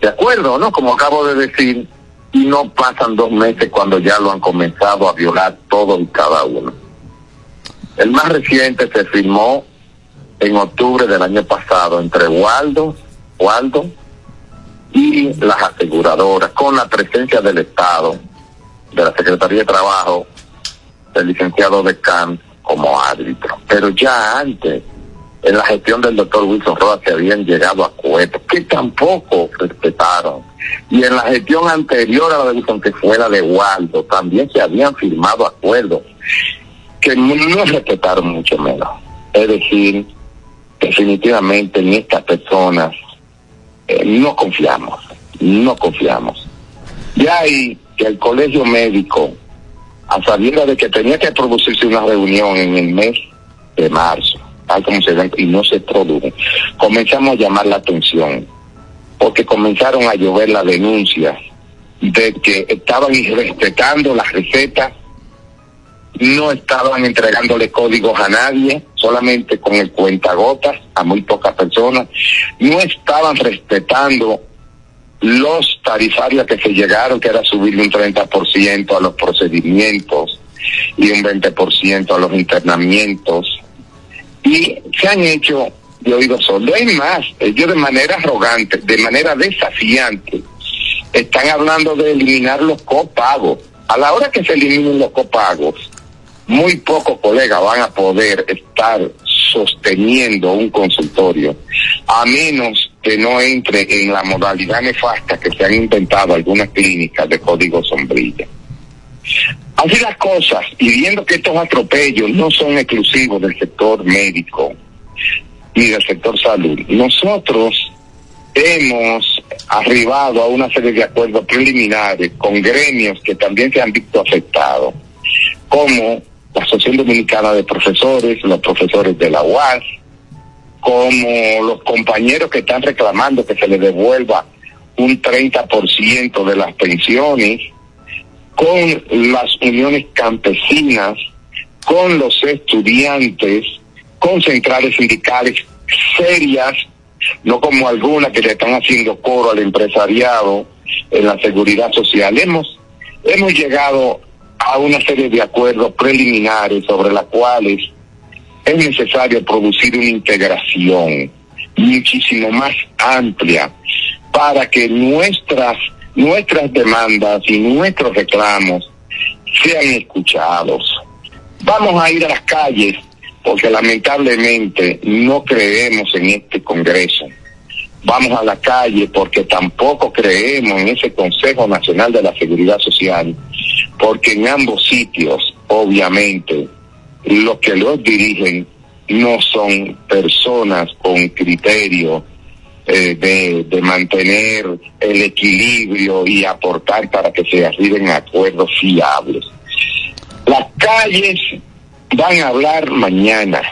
de 0.01 0.09
acuerdo, 0.09 0.59
¿no? 0.59 0.71
Como 0.71 0.95
acabo 0.95 1.25
de 1.27 1.47
decir, 1.47 1.89
y 2.33 2.47
no 2.47 2.69
pasan 2.71 3.15
dos 3.15 3.31
meses 3.31 3.69
cuando 3.71 3.99
ya 3.99 4.19
lo 4.19 4.33
han 4.33 4.41
comenzado 4.41 5.09
a 5.09 5.13
violar 5.13 5.57
todo 5.69 6.01
y 6.01 6.07
cada 6.07 6.45
uno. 6.45 6.73
El 7.97 8.11
más 8.11 8.29
reciente 8.29 8.89
se 8.93 9.05
firmó 9.07 9.65
en 10.43 10.57
octubre 10.57 11.07
del 11.07 11.23
año 11.23 11.45
pasado 11.45 12.01
entre 12.01 12.27
Waldo, 12.27 12.97
Waldo 13.39 13.87
y 14.93 15.33
las 15.35 15.63
aseguradoras, 15.63 16.51
con 16.51 16.75
la 16.75 16.89
presencia 16.89 17.41
del 17.41 17.59
Estado, 17.59 18.17
de 18.93 19.05
la 19.05 19.13
Secretaría 19.13 19.61
de 19.61 19.65
Trabajo, 19.65 20.27
del 21.15 21.29
licenciado 21.29 21.85
de 21.85 21.99
Can 22.01 22.41
como 22.61 23.01
árbitro. 23.01 23.57
Pero 23.69 23.91
ya 23.91 24.41
antes, 24.41 24.83
en 25.45 25.57
la 25.57 25.65
gestión 25.65 26.01
del 26.01 26.17
doctor 26.17 26.43
Wilson 26.43 26.77
Rodas 26.77 27.01
se 27.05 27.13
habían 27.13 27.45
llegado 27.45 27.85
a 27.85 27.87
acuerdos 27.87 28.43
que 28.49 28.63
tampoco 28.63 29.49
respetaron. 29.59 30.43
Y 30.91 31.05
en 31.05 31.15
la 31.15 31.23
gestión 31.23 31.69
anterior 31.69 32.33
a 32.33 32.39
la 32.39 32.45
de 32.47 32.59
Wilson, 32.59 32.81
que 32.81 32.93
fue 32.93 33.17
la 33.17 33.29
de 33.29 33.43
Waldo, 33.43 34.03
también 34.05 34.51
se 34.51 34.61
habían 34.61 34.95
firmado 34.97 35.47
acuerdos 35.47 36.03
que 37.01 37.15
no 37.15 37.65
respetaron 37.65 38.29
mucho 38.29 38.59
menos. 38.59 38.89
Es 39.33 39.49
decir, 39.49 40.07
definitivamente 40.83 41.81
en 41.81 41.95
estas 41.95 42.23
personas 42.23 42.93
eh, 43.87 44.05
no 44.05 44.35
confiamos, 44.37 45.01
no 45.41 45.77
confiamos. 45.77 46.47
Ya 47.15 47.39
hay 47.39 47.79
que 47.97 48.07
el 48.07 48.19
colegio 48.19 48.65
médico, 48.65 49.33
a 50.09 50.23
sabiendo 50.23 50.67
de 50.67 50.77
que 50.77 50.89
tenía 50.89 51.19
que 51.19 51.31
producirse 51.33 51.87
una 51.87 52.01
reunión 52.01 52.57
en 52.57 52.77
el 52.77 52.89
mes 52.89 53.17
de 53.77 53.89
marzo, 53.89 54.39
tal 54.67 54.83
como 54.83 55.01
se 55.03 55.13
ven, 55.13 55.31
y 55.37 55.45
no 55.45 55.63
se 55.63 55.81
produjo, 55.81 56.29
comenzamos 56.79 57.31
a 57.31 57.37
llamar 57.37 57.67
la 57.67 57.77
atención, 57.77 58.47
porque 59.19 59.45
comenzaron 59.45 60.03
a 60.05 60.15
llover 60.15 60.49
las 60.49 60.65
denuncias 60.65 61.39
de 62.01 62.33
que 62.43 62.67
estaban 62.69 63.15
irrespetando 63.15 64.15
las 64.15 64.31
recetas 64.33 64.93
no 66.21 66.53
estaban 66.53 67.05
entregándole 67.05 67.71
códigos 67.71 68.19
a 68.21 68.29
nadie, 68.29 68.83
solamente 68.95 69.59
con 69.59 69.75
el 69.75 69.91
cuentagotas 69.93 70.77
a 70.95 71.05
muy 71.05 71.23
pocas 71.23 71.55
personas, 71.55 72.09
no 72.59 72.81
estaban 72.81 73.37
respetando 73.37 74.41
los 75.21 75.81
tarifarios 75.85 76.47
que 76.47 76.59
se 76.59 76.71
llegaron, 76.71 77.21
que 77.21 77.29
era 77.29 77.43
subirle 77.45 77.83
un 77.83 77.91
30% 77.91 78.97
a 78.97 79.01
los 79.01 79.15
procedimientos 79.15 80.39
y 80.97 81.11
un 81.11 81.23
20% 81.23 82.15
a 82.15 82.19
los 82.19 82.33
internamientos, 82.35 83.61
y 84.45 84.79
se 85.01 85.09
han 85.09 85.21
hecho 85.21 85.69
de 86.01 86.15
oído 86.15 86.41
solo. 86.41 86.75
Hay 86.75 86.87
más, 86.97 87.25
ellos 87.39 87.69
de 87.69 87.75
manera 87.75 88.17
arrogante, 88.17 88.79
de 88.79 88.99
manera 88.99 89.35
desafiante, 89.37 90.43
están 91.13 91.49
hablando 91.49 91.95
de 91.95 92.13
eliminar 92.13 92.61
los 92.63 92.83
copagos. 92.83 93.59
A 93.89 93.99
la 93.99 94.13
hora 94.13 94.31
que 94.31 94.43
se 94.43 94.55
eliminen 94.55 94.99
los 94.99 95.11
copagos, 95.11 95.75
muy 96.47 96.77
pocos 96.77 97.19
colegas 97.21 97.63
van 97.63 97.83
a 97.83 97.89
poder 97.89 98.45
estar 98.49 99.01
sosteniendo 99.25 100.53
un 100.53 100.71
consultorio, 100.71 101.57
a 102.07 102.25
menos 102.25 102.91
que 103.03 103.19
no 103.19 103.41
entre 103.41 104.03
en 104.03 104.13
la 104.13 104.23
modalidad 104.23 104.81
nefasta 104.81 105.39
que 105.39 105.51
se 105.51 105.65
han 105.65 105.75
inventado 105.75 106.35
algunas 106.35 106.69
clínicas 106.71 107.29
de 107.29 107.41
código 107.41 107.83
sombrilla. 107.83 108.47
Así 109.77 110.01
las 110.01 110.17
cosas, 110.17 110.65
y 110.79 110.91
viendo 110.91 111.25
que 111.25 111.37
estos 111.37 111.57
atropellos 111.57 112.31
no 112.31 112.51
son 112.51 112.79
exclusivos 112.79 113.41
del 113.41 113.59
sector 113.59 114.05
médico 114.05 114.73
ni 115.75 115.87
del 115.87 116.03
sector 116.03 116.39
salud, 116.39 116.79
nosotros 116.89 117.91
hemos 118.55 119.43
arribado 119.69 120.43
a 120.43 120.47
una 120.47 120.71
serie 120.71 120.93
de 120.93 121.03
acuerdos 121.03 121.45
preliminares 121.47 122.33
con 122.39 122.61
gremios 122.61 123.21
que 123.23 123.35
también 123.35 123.73
se 123.73 123.81
han 123.81 123.93
visto 123.93 124.21
afectados, 124.21 124.95
como 125.69 126.23
la 126.55 126.63
Asociación 126.63 126.99
Dominicana 126.99 127.53
de 127.53 127.65
Profesores, 127.65 128.43
los 128.43 128.59
profesores 128.61 129.19
de 129.19 129.31
la 129.31 129.43
UAS, 129.43 129.83
como 130.81 131.63
los 131.63 131.83
compañeros 131.85 132.51
que 132.51 132.59
están 132.59 132.83
reclamando 132.83 133.47
que 133.47 133.55
se 133.55 133.69
les 133.69 133.81
devuelva 133.81 134.45
un 134.97 135.23
30% 135.23 136.45
de 136.45 136.57
las 136.57 136.75
pensiones, 136.75 137.61
con 138.55 139.05
las 139.33 139.57
uniones 139.61 140.07
campesinas, 140.13 141.17
con 141.87 142.19
los 142.19 142.43
estudiantes, 142.45 143.65
con 144.19 144.41
centrales 144.43 144.95
sindicales 144.97 145.65
serias, 146.17 146.75
no 147.45 147.61
como 147.61 147.89
algunas 147.89 148.31
que 148.33 148.43
le 148.43 148.53
están 148.53 148.75
haciendo 148.75 149.21
coro 149.21 149.53
al 149.53 149.59
empresariado 149.59 150.67
en 151.11 151.27
la 151.27 151.39
seguridad 151.39 151.93
social. 151.93 152.39
Hemos, 152.39 152.79
hemos 153.25 153.53
llegado 153.53 154.21
a 154.65 154.79
una 154.79 155.01
serie 155.01 155.29
de 155.29 155.43
acuerdos 155.43 155.93
preliminares 155.93 156.85
sobre 156.85 157.13
las 157.13 157.25
cuales 157.25 157.91
es 158.65 158.77
necesario 158.77 159.45
producir 159.45 159.97
una 159.97 160.05
integración 160.05 161.31
muchísimo 161.77 162.51
más 162.51 162.75
amplia 162.99 163.71
para 164.33 164.69
que 164.69 164.89
nuestras 164.89 165.77
nuestras 166.15 166.71
demandas 166.73 167.43
y 167.47 167.59
nuestros 167.59 168.15
reclamos 168.15 168.91
sean 169.63 169.85
escuchados. 169.85 170.95
Vamos 171.63 172.03
a 172.03 172.11
ir 172.11 172.25
a 172.25 172.29
las 172.29 172.43
calles 172.43 172.97
porque 173.43 173.71
lamentablemente 173.71 175.01
no 175.05 175.43
creemos 175.43 176.15
en 176.15 176.27
este 176.27 176.63
Congreso. 176.63 177.27
Vamos 178.05 178.39
a 178.39 178.45
la 178.45 178.57
calle 178.57 179.09
porque 179.09 179.45
tampoco 179.45 180.13
creemos 180.13 180.81
en 180.81 180.89
ese 180.89 181.13
Consejo 181.13 181.67
Nacional 181.67 182.13
de 182.13 182.23
la 182.23 182.35
Seguridad 182.37 182.79
Social 182.79 183.35
porque 183.99 184.33
en 184.33 184.49
ambos 184.49 184.87
sitios, 184.87 185.55
obviamente, 185.69 186.69
los 187.25 187.59
que 187.59 187.77
los 187.77 188.03
dirigen 188.03 188.67
no 189.09 189.41
son 189.41 189.97
personas 190.09 190.89
con 191.01 191.29
criterio 191.29 192.25
eh, 192.87 193.15
de, 193.15 193.65
de, 193.65 193.83
mantener 193.83 194.67
el 194.99 195.23
equilibrio 195.23 196.27
y 196.27 196.45
aportar 196.45 197.11
para 197.11 197.33
que 197.33 197.45
se 197.45 197.65
arriben 197.65 198.09
acuerdos 198.09 198.71
fiables. 198.81 199.45
Las 200.47 200.67
calles 200.79 201.39
van 202.17 202.41
a 202.41 202.49
hablar 202.49 202.91
mañana. 202.91 203.63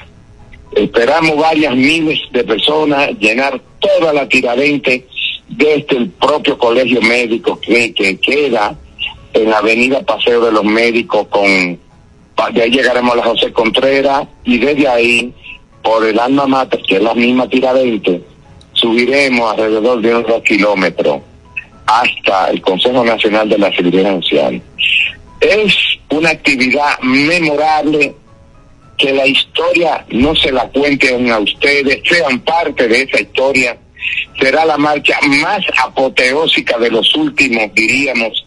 Esperamos 0.76 1.36
varias 1.36 1.74
miles 1.74 2.20
de 2.30 2.44
personas 2.44 3.10
llenar 3.18 3.60
toda 3.80 4.12
la 4.12 4.28
tiradente 4.28 5.06
desde 5.48 5.96
el 5.96 6.10
propio 6.10 6.56
colegio 6.56 7.02
médico 7.02 7.58
que 7.60 7.92
queda 7.92 8.76
en 9.32 9.50
la 9.50 9.58
avenida 9.58 10.00
Paseo 10.02 10.44
de 10.44 10.52
los 10.52 10.64
Médicos 10.64 11.26
con 11.28 11.78
de 12.54 12.62
ahí 12.62 12.70
llegaremos 12.70 13.12
a 13.12 13.16
la 13.16 13.24
José 13.24 13.52
Contreras 13.52 14.26
y 14.44 14.58
desde 14.58 14.88
ahí 14.88 15.32
por 15.82 16.04
el 16.06 16.18
alma 16.18 16.46
mater 16.46 16.80
que 16.82 16.96
es 16.96 17.02
la 17.02 17.14
misma 17.14 17.46
tiradente 17.48 18.22
subiremos 18.72 19.52
alrededor 19.52 20.00
de 20.00 20.14
unos 20.14 20.26
dos 20.26 20.42
kilómetros 20.42 21.20
hasta 21.86 22.50
el 22.50 22.60
Consejo 22.62 23.04
Nacional 23.04 23.48
de 23.48 23.58
la 23.58 23.74
Seguridad 23.74 24.14
Social. 24.20 24.62
Es 25.40 25.74
una 26.10 26.30
actividad 26.30 26.98
memorable 27.00 28.14
que 28.96 29.12
la 29.12 29.26
historia 29.26 30.04
no 30.10 30.34
se 30.36 30.52
la 30.52 30.68
cuenten 30.68 31.30
a 31.32 31.38
ustedes, 31.38 32.00
sean 32.04 32.40
parte 32.40 32.86
de 32.86 33.02
esa 33.02 33.20
historia. 33.20 33.76
Será 34.38 34.64
la 34.64 34.78
marcha 34.78 35.18
más 35.26 35.60
apoteósica 35.82 36.78
de 36.78 36.90
los 36.90 37.14
últimos, 37.14 37.72
diríamos, 37.74 38.46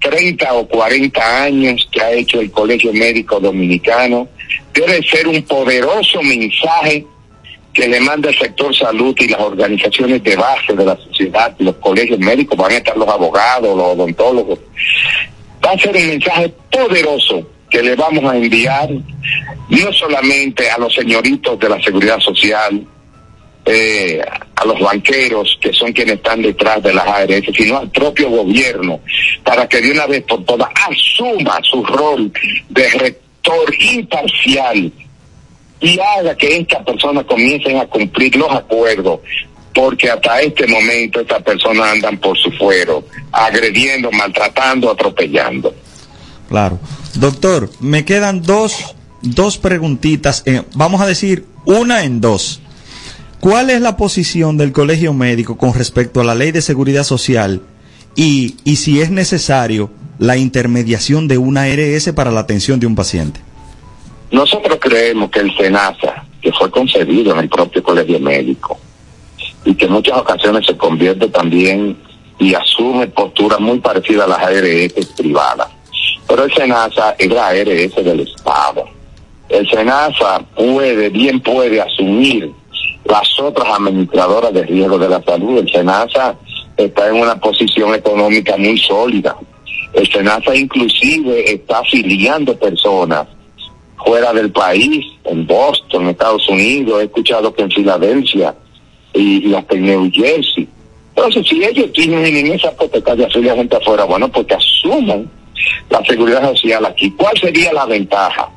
30 0.00 0.52
o 0.54 0.66
40 0.66 1.42
años 1.42 1.88
que 1.90 2.00
ha 2.00 2.12
hecho 2.12 2.40
el 2.40 2.50
Colegio 2.50 2.92
Médico 2.92 3.40
Dominicano. 3.40 4.28
Debe 4.72 5.02
ser 5.02 5.26
un 5.26 5.42
poderoso 5.42 6.22
mensaje 6.22 7.04
que 7.72 7.88
le 7.88 8.00
manda 8.00 8.30
el 8.30 8.38
sector 8.38 8.74
salud 8.74 9.14
y 9.18 9.28
las 9.28 9.40
organizaciones 9.40 10.22
de 10.22 10.36
base 10.36 10.74
de 10.74 10.84
la 10.84 10.96
sociedad, 10.96 11.54
los 11.58 11.76
colegios 11.76 12.18
médicos, 12.18 12.58
van 12.58 12.72
a 12.72 12.76
estar 12.76 12.96
los 12.96 13.08
abogados, 13.08 13.76
los 13.76 13.86
odontólogos. 13.86 14.58
Va 15.64 15.72
a 15.72 15.78
ser 15.78 15.96
un 15.96 16.08
mensaje 16.08 16.52
poderoso 16.70 17.48
que 17.70 17.82
le 17.82 17.94
vamos 17.94 18.24
a 18.24 18.36
enviar 18.36 18.88
no 19.68 19.92
solamente 19.92 20.70
a 20.70 20.78
los 20.78 20.94
señoritos 20.94 21.58
de 21.58 21.68
la 21.68 21.80
seguridad 21.82 22.18
social, 22.20 22.84
eh, 23.70 24.20
a 24.54 24.64
los 24.64 24.80
banqueros 24.80 25.58
que 25.60 25.72
son 25.72 25.92
quienes 25.92 26.16
están 26.16 26.42
detrás 26.42 26.82
de 26.82 26.94
las 26.94 27.06
ARS, 27.06 27.44
sino 27.56 27.78
al 27.78 27.90
propio 27.90 28.30
gobierno, 28.30 29.00
para 29.44 29.68
que 29.68 29.80
de 29.80 29.92
una 29.92 30.06
vez 30.06 30.24
por 30.24 30.44
todas 30.44 30.68
asuma 30.88 31.60
su 31.62 31.84
rol 31.84 32.32
de 32.70 32.88
rector 32.90 33.74
imparcial 33.78 34.92
y 35.80 36.00
haga 36.00 36.34
que 36.36 36.56
estas 36.56 36.82
personas 36.84 37.24
comiencen 37.24 37.76
a 37.76 37.86
cumplir 37.86 38.34
los 38.36 38.50
acuerdos, 38.50 39.20
porque 39.74 40.10
hasta 40.10 40.40
este 40.40 40.66
momento 40.66 41.20
estas 41.20 41.42
personas 41.42 41.92
andan 41.92 42.18
por 42.18 42.36
su 42.36 42.50
fuero, 42.52 43.04
agrediendo, 43.30 44.10
maltratando, 44.10 44.90
atropellando. 44.90 45.74
Claro. 46.48 46.80
Doctor, 47.14 47.70
me 47.80 48.04
quedan 48.04 48.42
dos, 48.42 48.96
dos 49.22 49.58
preguntitas, 49.58 50.42
eh, 50.46 50.62
vamos 50.74 51.00
a 51.00 51.06
decir 51.06 51.44
una 51.64 52.04
en 52.04 52.20
dos. 52.20 52.60
¿Cuál 53.40 53.70
es 53.70 53.80
la 53.80 53.96
posición 53.96 54.56
del 54.56 54.72
Colegio 54.72 55.12
Médico 55.12 55.56
con 55.56 55.72
respecto 55.72 56.20
a 56.20 56.24
la 56.24 56.34
ley 56.34 56.50
de 56.50 56.60
seguridad 56.60 57.04
social 57.04 57.62
y, 58.16 58.56
y 58.64 58.76
si 58.76 59.00
es 59.00 59.10
necesario 59.10 59.90
la 60.18 60.36
intermediación 60.36 61.28
de 61.28 61.38
una 61.38 61.62
ARS 61.62 62.10
para 62.16 62.32
la 62.32 62.40
atención 62.40 62.80
de 62.80 62.86
un 62.88 62.96
paciente? 62.96 63.40
Nosotros 64.32 64.78
creemos 64.80 65.30
que 65.30 65.38
el 65.38 65.56
SENASA, 65.56 66.24
que 66.42 66.50
fue 66.52 66.68
concebido 66.72 67.32
en 67.32 67.38
el 67.38 67.48
propio 67.48 67.80
Colegio 67.80 68.18
Médico 68.18 68.76
y 69.64 69.72
que 69.76 69.84
en 69.84 69.92
muchas 69.92 70.18
ocasiones 70.18 70.66
se 70.66 70.76
convierte 70.76 71.28
también 71.28 71.96
y 72.40 72.54
asume 72.54 73.06
posturas 73.06 73.60
muy 73.60 73.78
parecidas 73.78 74.26
a 74.26 74.30
las 74.30 74.40
ARS 74.40 75.06
privadas, 75.16 75.68
pero 76.26 76.42
el 76.42 76.52
SENASA 76.52 77.14
es 77.16 77.28
la 77.30 77.46
ARS 77.46 78.04
del 78.04 78.20
Estado. 78.20 78.84
El 79.48 79.68
SENASA 79.70 80.40
puede, 80.56 81.08
bien 81.08 81.40
puede 81.40 81.80
asumir 81.80 82.52
las 83.08 83.40
otras 83.40 83.68
administradoras 83.68 84.52
de 84.52 84.62
riesgo 84.64 84.98
de 84.98 85.08
la 85.08 85.22
salud. 85.22 85.58
El 85.58 85.70
SENASA 85.70 86.36
está 86.76 87.08
en 87.08 87.16
una 87.16 87.36
posición 87.40 87.94
económica 87.94 88.56
muy 88.56 88.78
sólida. 88.78 89.36
El 89.92 90.06
SENASA 90.10 90.54
inclusive 90.54 91.52
está 91.52 91.78
afiliando 91.78 92.56
personas 92.56 93.26
fuera 94.04 94.32
del 94.32 94.50
país, 94.52 95.04
en 95.24 95.46
Boston, 95.46 96.08
Estados 96.08 96.48
Unidos, 96.48 97.00
he 97.00 97.04
escuchado 97.04 97.52
que 97.52 97.62
en 97.62 97.70
Filadelfia 97.70 98.54
y, 99.12 99.52
hasta 99.54 99.74
en 99.74 99.84
New 99.84 100.10
Jersey. 100.12 100.68
Entonces, 101.14 101.46
si 101.48 101.62
ellos 101.64 101.92
tienen 101.92 102.24
en 102.24 102.52
esa 102.52 102.70
potestad 102.76 103.16
de 103.16 103.26
afiliar 103.26 103.56
gente 103.56 103.76
afuera, 103.76 104.04
bueno, 104.04 104.28
pues 104.28 104.46
que 104.46 104.54
asuman 104.54 105.28
la 105.90 106.04
seguridad 106.04 106.48
social 106.48 106.86
aquí. 106.86 107.10
¿Cuál 107.10 107.36
sería 107.38 107.72
la 107.72 107.86
ventaja? 107.86 108.48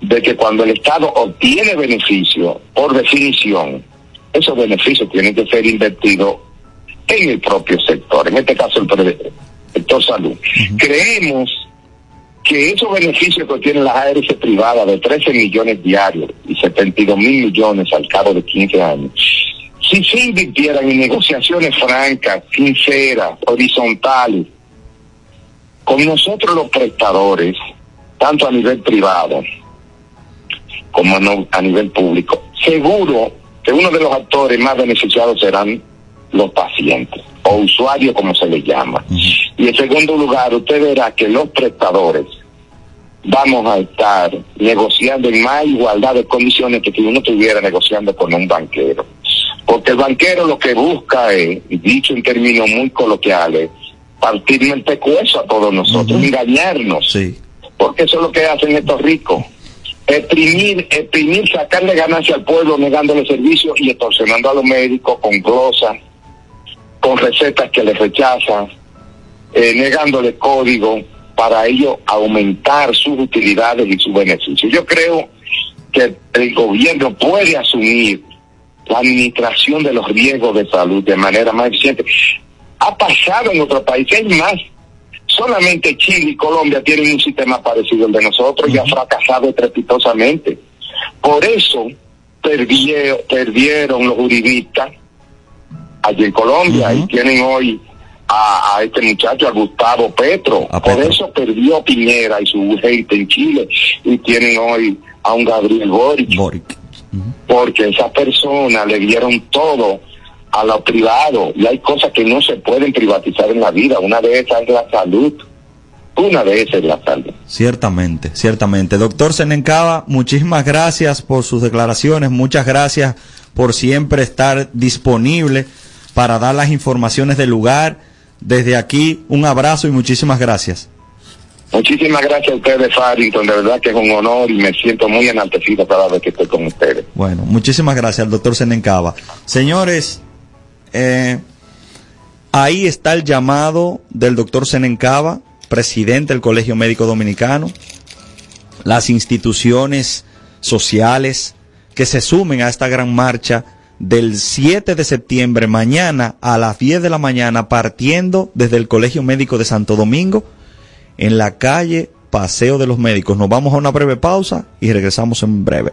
De 0.00 0.22
que 0.22 0.36
cuando 0.36 0.64
el 0.64 0.70
Estado 0.70 1.08
obtiene 1.08 1.74
beneficio, 1.74 2.60
por 2.74 2.94
definición, 2.94 3.82
esos 4.32 4.56
beneficios 4.56 5.10
tienen 5.10 5.34
que 5.34 5.46
ser 5.46 5.66
invertidos 5.66 6.36
en 7.08 7.30
el 7.30 7.40
propio 7.40 7.80
sector, 7.80 8.28
en 8.28 8.36
este 8.36 8.54
caso 8.54 8.80
el 8.80 9.32
sector 9.72 10.04
salud. 10.04 10.36
Creemos 10.76 11.50
que 12.44 12.70
esos 12.70 12.90
beneficios 12.92 13.48
que 13.48 13.58
tienen 13.58 13.84
las 13.84 13.94
ARS 13.94 14.34
privadas 14.40 14.86
de 14.86 14.98
13 14.98 15.32
millones 15.32 15.82
diarios 15.82 16.30
y 16.46 16.54
72 16.54 17.16
mil 17.16 17.46
millones 17.46 17.92
al 17.92 18.06
cabo 18.08 18.32
de 18.32 18.42
15 18.42 18.82
años, 18.82 19.12
si 19.90 20.04
se 20.04 20.20
invirtieran 20.20 20.88
en 20.88 21.00
negociaciones 21.00 21.74
francas, 21.76 22.42
sinceras, 22.54 23.32
horizontales, 23.46 24.46
con 25.84 26.04
nosotros 26.04 26.54
los 26.54 26.68
prestadores, 26.68 27.56
tanto 28.18 28.46
a 28.46 28.50
nivel 28.50 28.80
privado 28.80 29.42
como 30.90 31.18
no, 31.20 31.46
a 31.52 31.62
nivel 31.62 31.90
público. 31.90 32.42
Seguro 32.64 33.32
que 33.62 33.72
uno 33.72 33.90
de 33.90 34.00
los 34.00 34.12
actores 34.12 34.58
más 34.58 34.76
beneficiados 34.76 35.40
serán 35.40 35.82
los 36.32 36.50
pacientes 36.50 37.22
o 37.42 37.56
usuarios 37.56 38.14
como 38.14 38.34
se 38.34 38.46
les 38.46 38.64
llama. 38.64 39.04
Y 39.10 39.68
en 39.68 39.74
segundo 39.74 40.16
lugar, 40.16 40.54
usted 40.54 40.80
verá 40.80 41.14
que 41.14 41.28
los 41.28 41.48
prestadores 41.48 42.26
vamos 43.24 43.66
a 43.66 43.78
estar 43.78 44.30
negociando 44.56 45.28
en 45.28 45.42
más 45.42 45.64
igualdad 45.64 46.14
de 46.14 46.24
condiciones 46.24 46.82
que 46.82 46.92
si 46.92 47.00
uno 47.00 47.18
estuviera 47.18 47.60
negociando 47.60 48.14
con 48.14 48.32
un 48.32 48.46
banquero. 48.46 49.04
Porque 49.66 49.90
el 49.90 49.98
banquero 49.98 50.46
lo 50.46 50.58
que 50.58 50.74
busca 50.74 51.32
es, 51.32 51.60
dicho 51.68 52.14
en 52.14 52.22
términos 52.22 52.70
muy 52.70 52.90
coloquiales, 52.90 53.70
partirme 54.20 54.74
el 54.74 54.82
pecueso 54.82 55.40
a 55.40 55.44
todos 55.44 55.72
nosotros, 55.72 56.22
engañarnos. 56.22 57.10
Sí. 57.10 57.36
Porque 57.76 58.04
eso 58.04 58.16
es 58.16 58.22
lo 58.22 58.32
que 58.32 58.46
hacen 58.46 58.76
estos 58.76 59.00
ricos 59.02 59.44
exprimir, 60.08 60.86
exprimir, 60.90 61.48
sacarle 61.48 61.94
ganancia 61.94 62.34
al 62.34 62.44
pueblo 62.44 62.78
negándole 62.78 63.26
servicios 63.26 63.74
y 63.76 63.90
extorsionando 63.90 64.50
a 64.50 64.54
los 64.54 64.64
médicos 64.64 65.18
con 65.20 65.40
glosas, 65.40 65.98
con 67.00 67.18
recetas 67.18 67.70
que 67.70 67.84
les 67.84 67.98
rechazan, 67.98 68.68
eh, 69.52 69.74
negándole 69.74 70.34
código 70.36 71.00
para 71.36 71.66
ello 71.66 72.00
aumentar 72.06 72.94
sus 72.94 73.18
utilidades 73.18 73.86
y 73.86 73.98
sus 73.98 74.12
beneficios. 74.12 74.72
Yo 74.72 74.84
creo 74.84 75.28
que 75.92 76.16
el 76.32 76.54
gobierno 76.54 77.14
puede 77.14 77.56
asumir 77.56 78.22
la 78.86 78.98
administración 78.98 79.82
de 79.82 79.92
los 79.92 80.08
riesgos 80.08 80.54
de 80.54 80.68
salud 80.68 81.04
de 81.04 81.16
manera 81.16 81.52
más 81.52 81.68
eficiente. 81.68 82.04
Ha 82.78 82.96
pasado 82.96 83.52
en 83.52 83.60
otros 83.60 83.82
países, 83.82 84.24
más, 84.36 84.54
Solamente 85.28 85.96
Chile 85.96 86.30
y 86.30 86.36
Colombia 86.36 86.82
tienen 86.82 87.12
un 87.12 87.20
sistema 87.20 87.62
parecido 87.62 88.06
al 88.06 88.12
de 88.12 88.22
nosotros 88.22 88.68
y 88.70 88.78
ha 88.78 88.84
fracasado 88.84 89.48
estrepitosamente. 89.48 90.58
Por 91.20 91.44
eso 91.44 91.86
perdieron 92.40 94.06
los 94.06 94.16
juristas 94.16 94.90
allí 96.02 96.24
en 96.24 96.32
Colombia 96.32 96.92
y 96.94 97.06
tienen 97.06 97.42
hoy 97.42 97.80
a, 98.28 98.80
este 98.82 99.02
muchacho, 99.02 99.48
a 99.48 99.50
Gustavo 99.50 100.10
Petro. 100.10 100.66
Por 100.68 101.02
eso 101.02 101.30
perdió 101.32 101.82
Piñera 101.82 102.40
y 102.40 102.46
su 102.46 102.76
gente 102.80 103.16
en 103.16 103.28
Chile 103.28 103.68
y 104.04 104.18
tienen 104.18 104.58
hoy 104.58 104.98
a 105.22 105.34
un 105.34 105.44
Gabriel 105.44 105.90
Boric. 105.90 106.38
Porque 107.46 107.88
esa 107.88 108.12
persona 108.12 108.84
le 108.84 108.98
dieron 108.98 109.40
todo 109.50 110.00
a 110.50 110.64
lo 110.64 110.82
privado 110.82 111.52
y 111.54 111.66
hay 111.66 111.78
cosas 111.78 112.10
que 112.12 112.24
no 112.24 112.40
se 112.40 112.56
pueden 112.56 112.92
privatizar 112.92 113.50
en 113.50 113.60
la 113.60 113.70
vida. 113.70 113.98
Una 114.00 114.20
de 114.20 114.40
esas 114.40 114.62
es 114.62 114.68
la 114.70 114.88
salud. 114.90 115.32
Una 116.16 116.42
de 116.42 116.62
esas 116.62 116.76
es 116.76 116.84
la 116.84 117.00
salud. 117.04 117.32
Ciertamente, 117.46 118.30
ciertamente. 118.34 118.98
Doctor 118.98 119.32
Senencaba, 119.32 120.04
muchísimas 120.08 120.64
gracias 120.64 121.22
por 121.22 121.44
sus 121.44 121.62
declaraciones, 121.62 122.30
muchas 122.30 122.66
gracias 122.66 123.14
por 123.54 123.72
siempre 123.72 124.22
estar 124.22 124.70
disponible 124.72 125.66
para 126.14 126.38
dar 126.38 126.54
las 126.54 126.70
informaciones 126.70 127.36
del 127.36 127.50
lugar. 127.50 127.98
Desde 128.40 128.76
aquí, 128.76 129.24
un 129.28 129.44
abrazo 129.44 129.88
y 129.88 129.90
muchísimas 129.90 130.38
gracias. 130.38 130.88
Muchísimas 131.72 132.22
gracias 132.22 132.52
a 132.52 132.56
ustedes, 132.56 132.94
Farrington. 132.94 133.46
De 133.46 133.52
verdad 133.52 133.80
que 133.80 133.90
es 133.90 133.94
un 133.94 134.10
honor 134.10 134.50
y 134.50 134.54
me 134.54 134.72
siento 134.72 135.08
muy 135.08 135.28
enaltecido 135.28 135.86
cada 135.86 136.08
vez 136.08 136.22
que 136.22 136.30
estoy 136.30 136.46
con 136.46 136.66
ustedes. 136.66 137.04
Bueno, 137.14 137.42
muchísimas 137.44 137.94
gracias 137.94 138.24
al 138.24 138.30
doctor 138.30 138.56
Senencaba. 138.56 139.14
Señores, 139.44 140.22
eh, 140.92 141.38
ahí 142.52 142.86
está 142.86 143.12
el 143.14 143.24
llamado 143.24 144.00
del 144.10 144.36
doctor 144.36 144.66
Senencaba, 144.66 145.40
presidente 145.68 146.32
del 146.32 146.40
Colegio 146.40 146.76
Médico 146.76 147.06
Dominicano, 147.06 147.70
las 148.84 149.10
instituciones 149.10 150.24
sociales 150.60 151.54
que 151.94 152.06
se 152.06 152.20
sumen 152.20 152.62
a 152.62 152.68
esta 152.68 152.88
gran 152.88 153.14
marcha 153.14 153.64
del 153.98 154.38
7 154.38 154.94
de 154.94 155.04
septiembre, 155.04 155.66
mañana 155.66 156.36
a 156.40 156.56
las 156.58 156.78
10 156.78 157.02
de 157.02 157.10
la 157.10 157.18
mañana, 157.18 157.68
partiendo 157.68 158.50
desde 158.54 158.76
el 158.76 158.88
Colegio 158.88 159.22
Médico 159.22 159.58
de 159.58 159.64
Santo 159.64 159.96
Domingo 159.96 160.44
en 161.16 161.36
la 161.38 161.58
calle 161.58 162.10
Paseo 162.30 162.78
de 162.78 162.86
los 162.86 162.98
Médicos. 162.98 163.36
Nos 163.36 163.48
vamos 163.48 163.74
a 163.74 163.78
una 163.78 163.90
breve 163.90 164.16
pausa 164.16 164.66
y 164.80 164.92
regresamos 164.92 165.42
en 165.42 165.64
breve. 165.64 165.92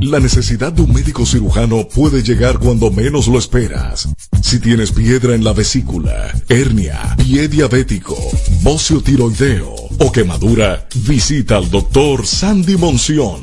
La 0.00 0.18
necesidad 0.18 0.72
de 0.72 0.80
un 0.80 0.94
médico 0.94 1.26
cirujano 1.26 1.86
puede 1.86 2.22
llegar 2.22 2.58
cuando 2.58 2.90
menos 2.90 3.26
lo 3.28 3.38
esperas. 3.38 4.08
Si 4.40 4.58
tienes 4.58 4.92
piedra 4.92 5.34
en 5.34 5.44
la 5.44 5.52
vesícula, 5.52 6.32
hernia, 6.48 7.16
pie 7.18 7.48
diabético, 7.48 8.16
bocio 8.62 9.02
tiroideo 9.02 9.74
o 9.98 10.10
quemadura, 10.10 10.88
visita 11.06 11.58
al 11.58 11.70
doctor 11.70 12.26
Sandy 12.26 12.78
Monción, 12.78 13.42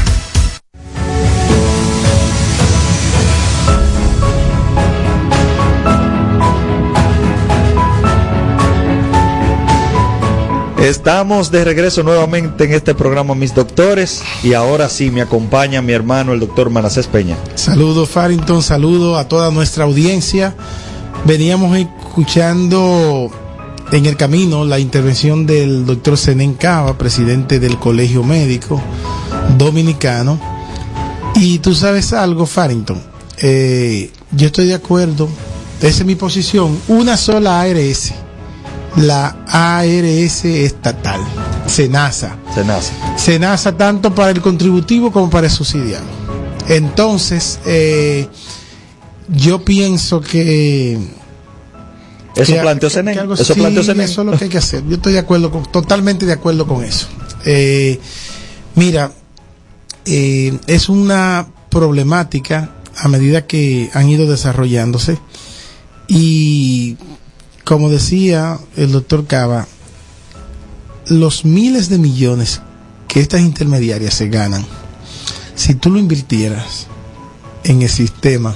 Estamos 10.81 11.51
de 11.51 11.63
regreso 11.63 12.01
nuevamente 12.01 12.63
en 12.63 12.73
este 12.73 12.95
programa 12.95 13.35
Mis 13.35 13.53
Doctores 13.53 14.23
y 14.41 14.53
ahora 14.53 14.89
sí 14.89 15.11
me 15.11 15.21
acompaña 15.21 15.79
mi 15.83 15.93
hermano 15.93 16.33
el 16.33 16.39
doctor 16.39 16.71
Manacés 16.71 17.05
Peña. 17.05 17.37
Saludos 17.53 18.09
Farrington, 18.09 18.63
saludo 18.63 19.15
a 19.15 19.27
toda 19.27 19.51
nuestra 19.51 19.83
audiencia. 19.83 20.55
Veníamos 21.23 21.77
escuchando 21.77 23.29
en 23.91 24.07
el 24.07 24.17
camino 24.17 24.65
la 24.65 24.79
intervención 24.79 25.45
del 25.45 25.85
doctor 25.85 26.17
Zenén 26.17 26.55
Cava, 26.55 26.97
presidente 26.97 27.59
del 27.59 27.77
Colegio 27.77 28.23
Médico 28.23 28.81
Dominicano. 29.59 30.39
Y 31.35 31.59
tú 31.59 31.75
sabes 31.75 32.11
algo, 32.11 32.47
Farrington, 32.47 32.99
eh, 33.37 34.09
yo 34.31 34.47
estoy 34.47 34.65
de 34.65 34.73
acuerdo, 34.73 35.29
esa 35.79 35.99
es 36.01 36.05
mi 36.05 36.15
posición, 36.15 36.75
una 36.87 37.17
sola 37.17 37.61
ARS 37.61 38.13
la 38.97 39.45
ARS 39.47 40.45
estatal, 40.45 41.21
SENASA. 41.67 42.37
SENASA. 42.53 43.17
SENASA 43.17 43.77
tanto 43.77 44.13
para 44.13 44.31
el 44.31 44.41
contributivo 44.41 45.11
como 45.11 45.29
para 45.29 45.47
el 45.47 45.53
subsidiado. 45.53 46.05
Entonces, 46.67 47.59
eh, 47.65 48.27
yo 49.29 49.63
pienso 49.63 50.21
que... 50.21 50.99
Eso 52.35 52.53
planteó 52.61 52.89
Senen. 52.89 53.17
Eso 53.37 53.55
planteó 53.55 53.81
Eso 53.81 53.91
es 53.91 54.17
lo 54.17 54.37
que 54.37 54.45
hay 54.45 54.49
que 54.49 54.57
hacer. 54.57 54.83
Yo 54.87 54.95
estoy 54.95 55.13
de 55.13 55.19
acuerdo, 55.19 55.51
con, 55.51 55.69
totalmente 55.69 56.25
de 56.25 56.31
acuerdo 56.33 56.65
con 56.65 56.83
eso. 56.83 57.07
Eh, 57.45 57.99
mira, 58.75 59.11
eh, 60.05 60.57
es 60.67 60.87
una 60.89 61.47
problemática 61.69 62.71
a 62.95 63.07
medida 63.07 63.45
que 63.47 63.89
han 63.93 64.09
ido 64.09 64.29
desarrollándose 64.29 65.17
y 66.07 66.97
como 67.63 67.89
decía 67.89 68.59
el 68.75 68.91
doctor 68.91 69.25
Cava, 69.27 69.67
los 71.07 71.45
miles 71.45 71.89
de 71.89 71.97
millones 71.97 72.61
que 73.07 73.19
estas 73.19 73.41
intermediarias 73.41 74.13
se 74.13 74.29
ganan, 74.29 74.65
si 75.55 75.75
tú 75.75 75.89
lo 75.89 75.99
invirtieras 75.99 76.87
en 77.63 77.81
el 77.81 77.89
sistema, 77.89 78.55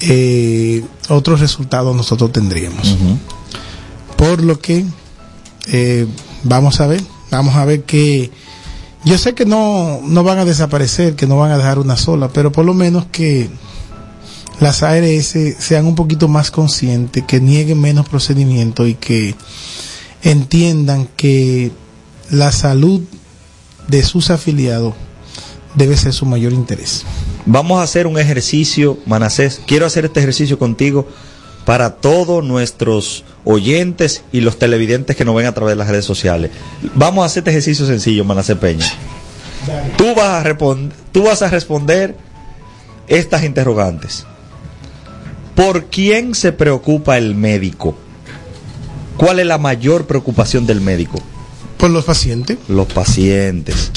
eh, 0.00 0.84
otros 1.08 1.40
resultados 1.40 1.94
nosotros 1.94 2.32
tendríamos. 2.32 2.96
Por 4.16 4.42
lo 4.42 4.58
que 4.60 4.84
eh, 5.68 6.06
vamos 6.42 6.80
a 6.80 6.86
ver, 6.86 7.02
vamos 7.30 7.54
a 7.54 7.64
ver 7.64 7.84
que 7.84 8.30
yo 9.04 9.18
sé 9.18 9.34
que 9.34 9.46
no, 9.46 10.00
no 10.02 10.24
van 10.24 10.38
a 10.38 10.44
desaparecer, 10.44 11.16
que 11.16 11.26
no 11.26 11.36
van 11.36 11.52
a 11.52 11.56
dejar 11.56 11.78
una 11.78 11.96
sola, 11.96 12.28
pero 12.28 12.52
por 12.52 12.64
lo 12.64 12.74
menos 12.74 13.06
que 13.10 13.50
las 14.62 14.84
ARS 14.84 15.34
sean 15.58 15.86
un 15.86 15.96
poquito 15.96 16.28
más 16.28 16.52
conscientes, 16.52 17.24
que 17.24 17.40
nieguen 17.40 17.80
menos 17.80 18.08
procedimientos 18.08 18.88
y 18.88 18.94
que 18.94 19.34
entiendan 20.22 21.08
que 21.16 21.72
la 22.30 22.52
salud 22.52 23.02
de 23.88 24.04
sus 24.04 24.30
afiliados 24.30 24.94
debe 25.74 25.96
ser 25.96 26.12
su 26.12 26.26
mayor 26.26 26.52
interés. 26.52 27.02
Vamos 27.44 27.80
a 27.80 27.82
hacer 27.82 28.06
un 28.06 28.20
ejercicio, 28.20 28.98
Manacés. 29.04 29.60
Quiero 29.66 29.84
hacer 29.84 30.04
este 30.04 30.20
ejercicio 30.20 30.60
contigo 30.60 31.08
para 31.64 31.96
todos 31.96 32.44
nuestros 32.44 33.24
oyentes 33.44 34.22
y 34.30 34.42
los 34.42 34.60
televidentes 34.60 35.16
que 35.16 35.24
nos 35.24 35.34
ven 35.34 35.46
a 35.46 35.54
través 35.54 35.72
de 35.72 35.76
las 35.76 35.88
redes 35.88 36.04
sociales. 36.04 36.52
Vamos 36.94 37.24
a 37.24 37.26
hacer 37.26 37.40
este 37.40 37.50
ejercicio 37.50 37.84
sencillo, 37.84 38.24
Manacés 38.24 38.58
Peña. 38.58 38.86
Tú 39.96 40.14
vas, 40.14 40.46
a 40.46 40.56
tú 41.10 41.24
vas 41.24 41.42
a 41.42 41.48
responder 41.48 42.16
estas 43.08 43.42
interrogantes. 43.42 44.24
¿Por 45.54 45.86
quién 45.86 46.34
se 46.34 46.52
preocupa 46.52 47.18
el 47.18 47.34
médico? 47.34 47.94
¿Cuál 49.16 49.40
es 49.40 49.46
la 49.46 49.58
mayor 49.58 50.06
preocupación 50.06 50.66
del 50.66 50.80
médico? 50.80 51.18
Por 51.76 51.90
los 51.90 52.04
pacientes. 52.04 52.58
Los 52.68 52.86
pacientes. 52.86 53.90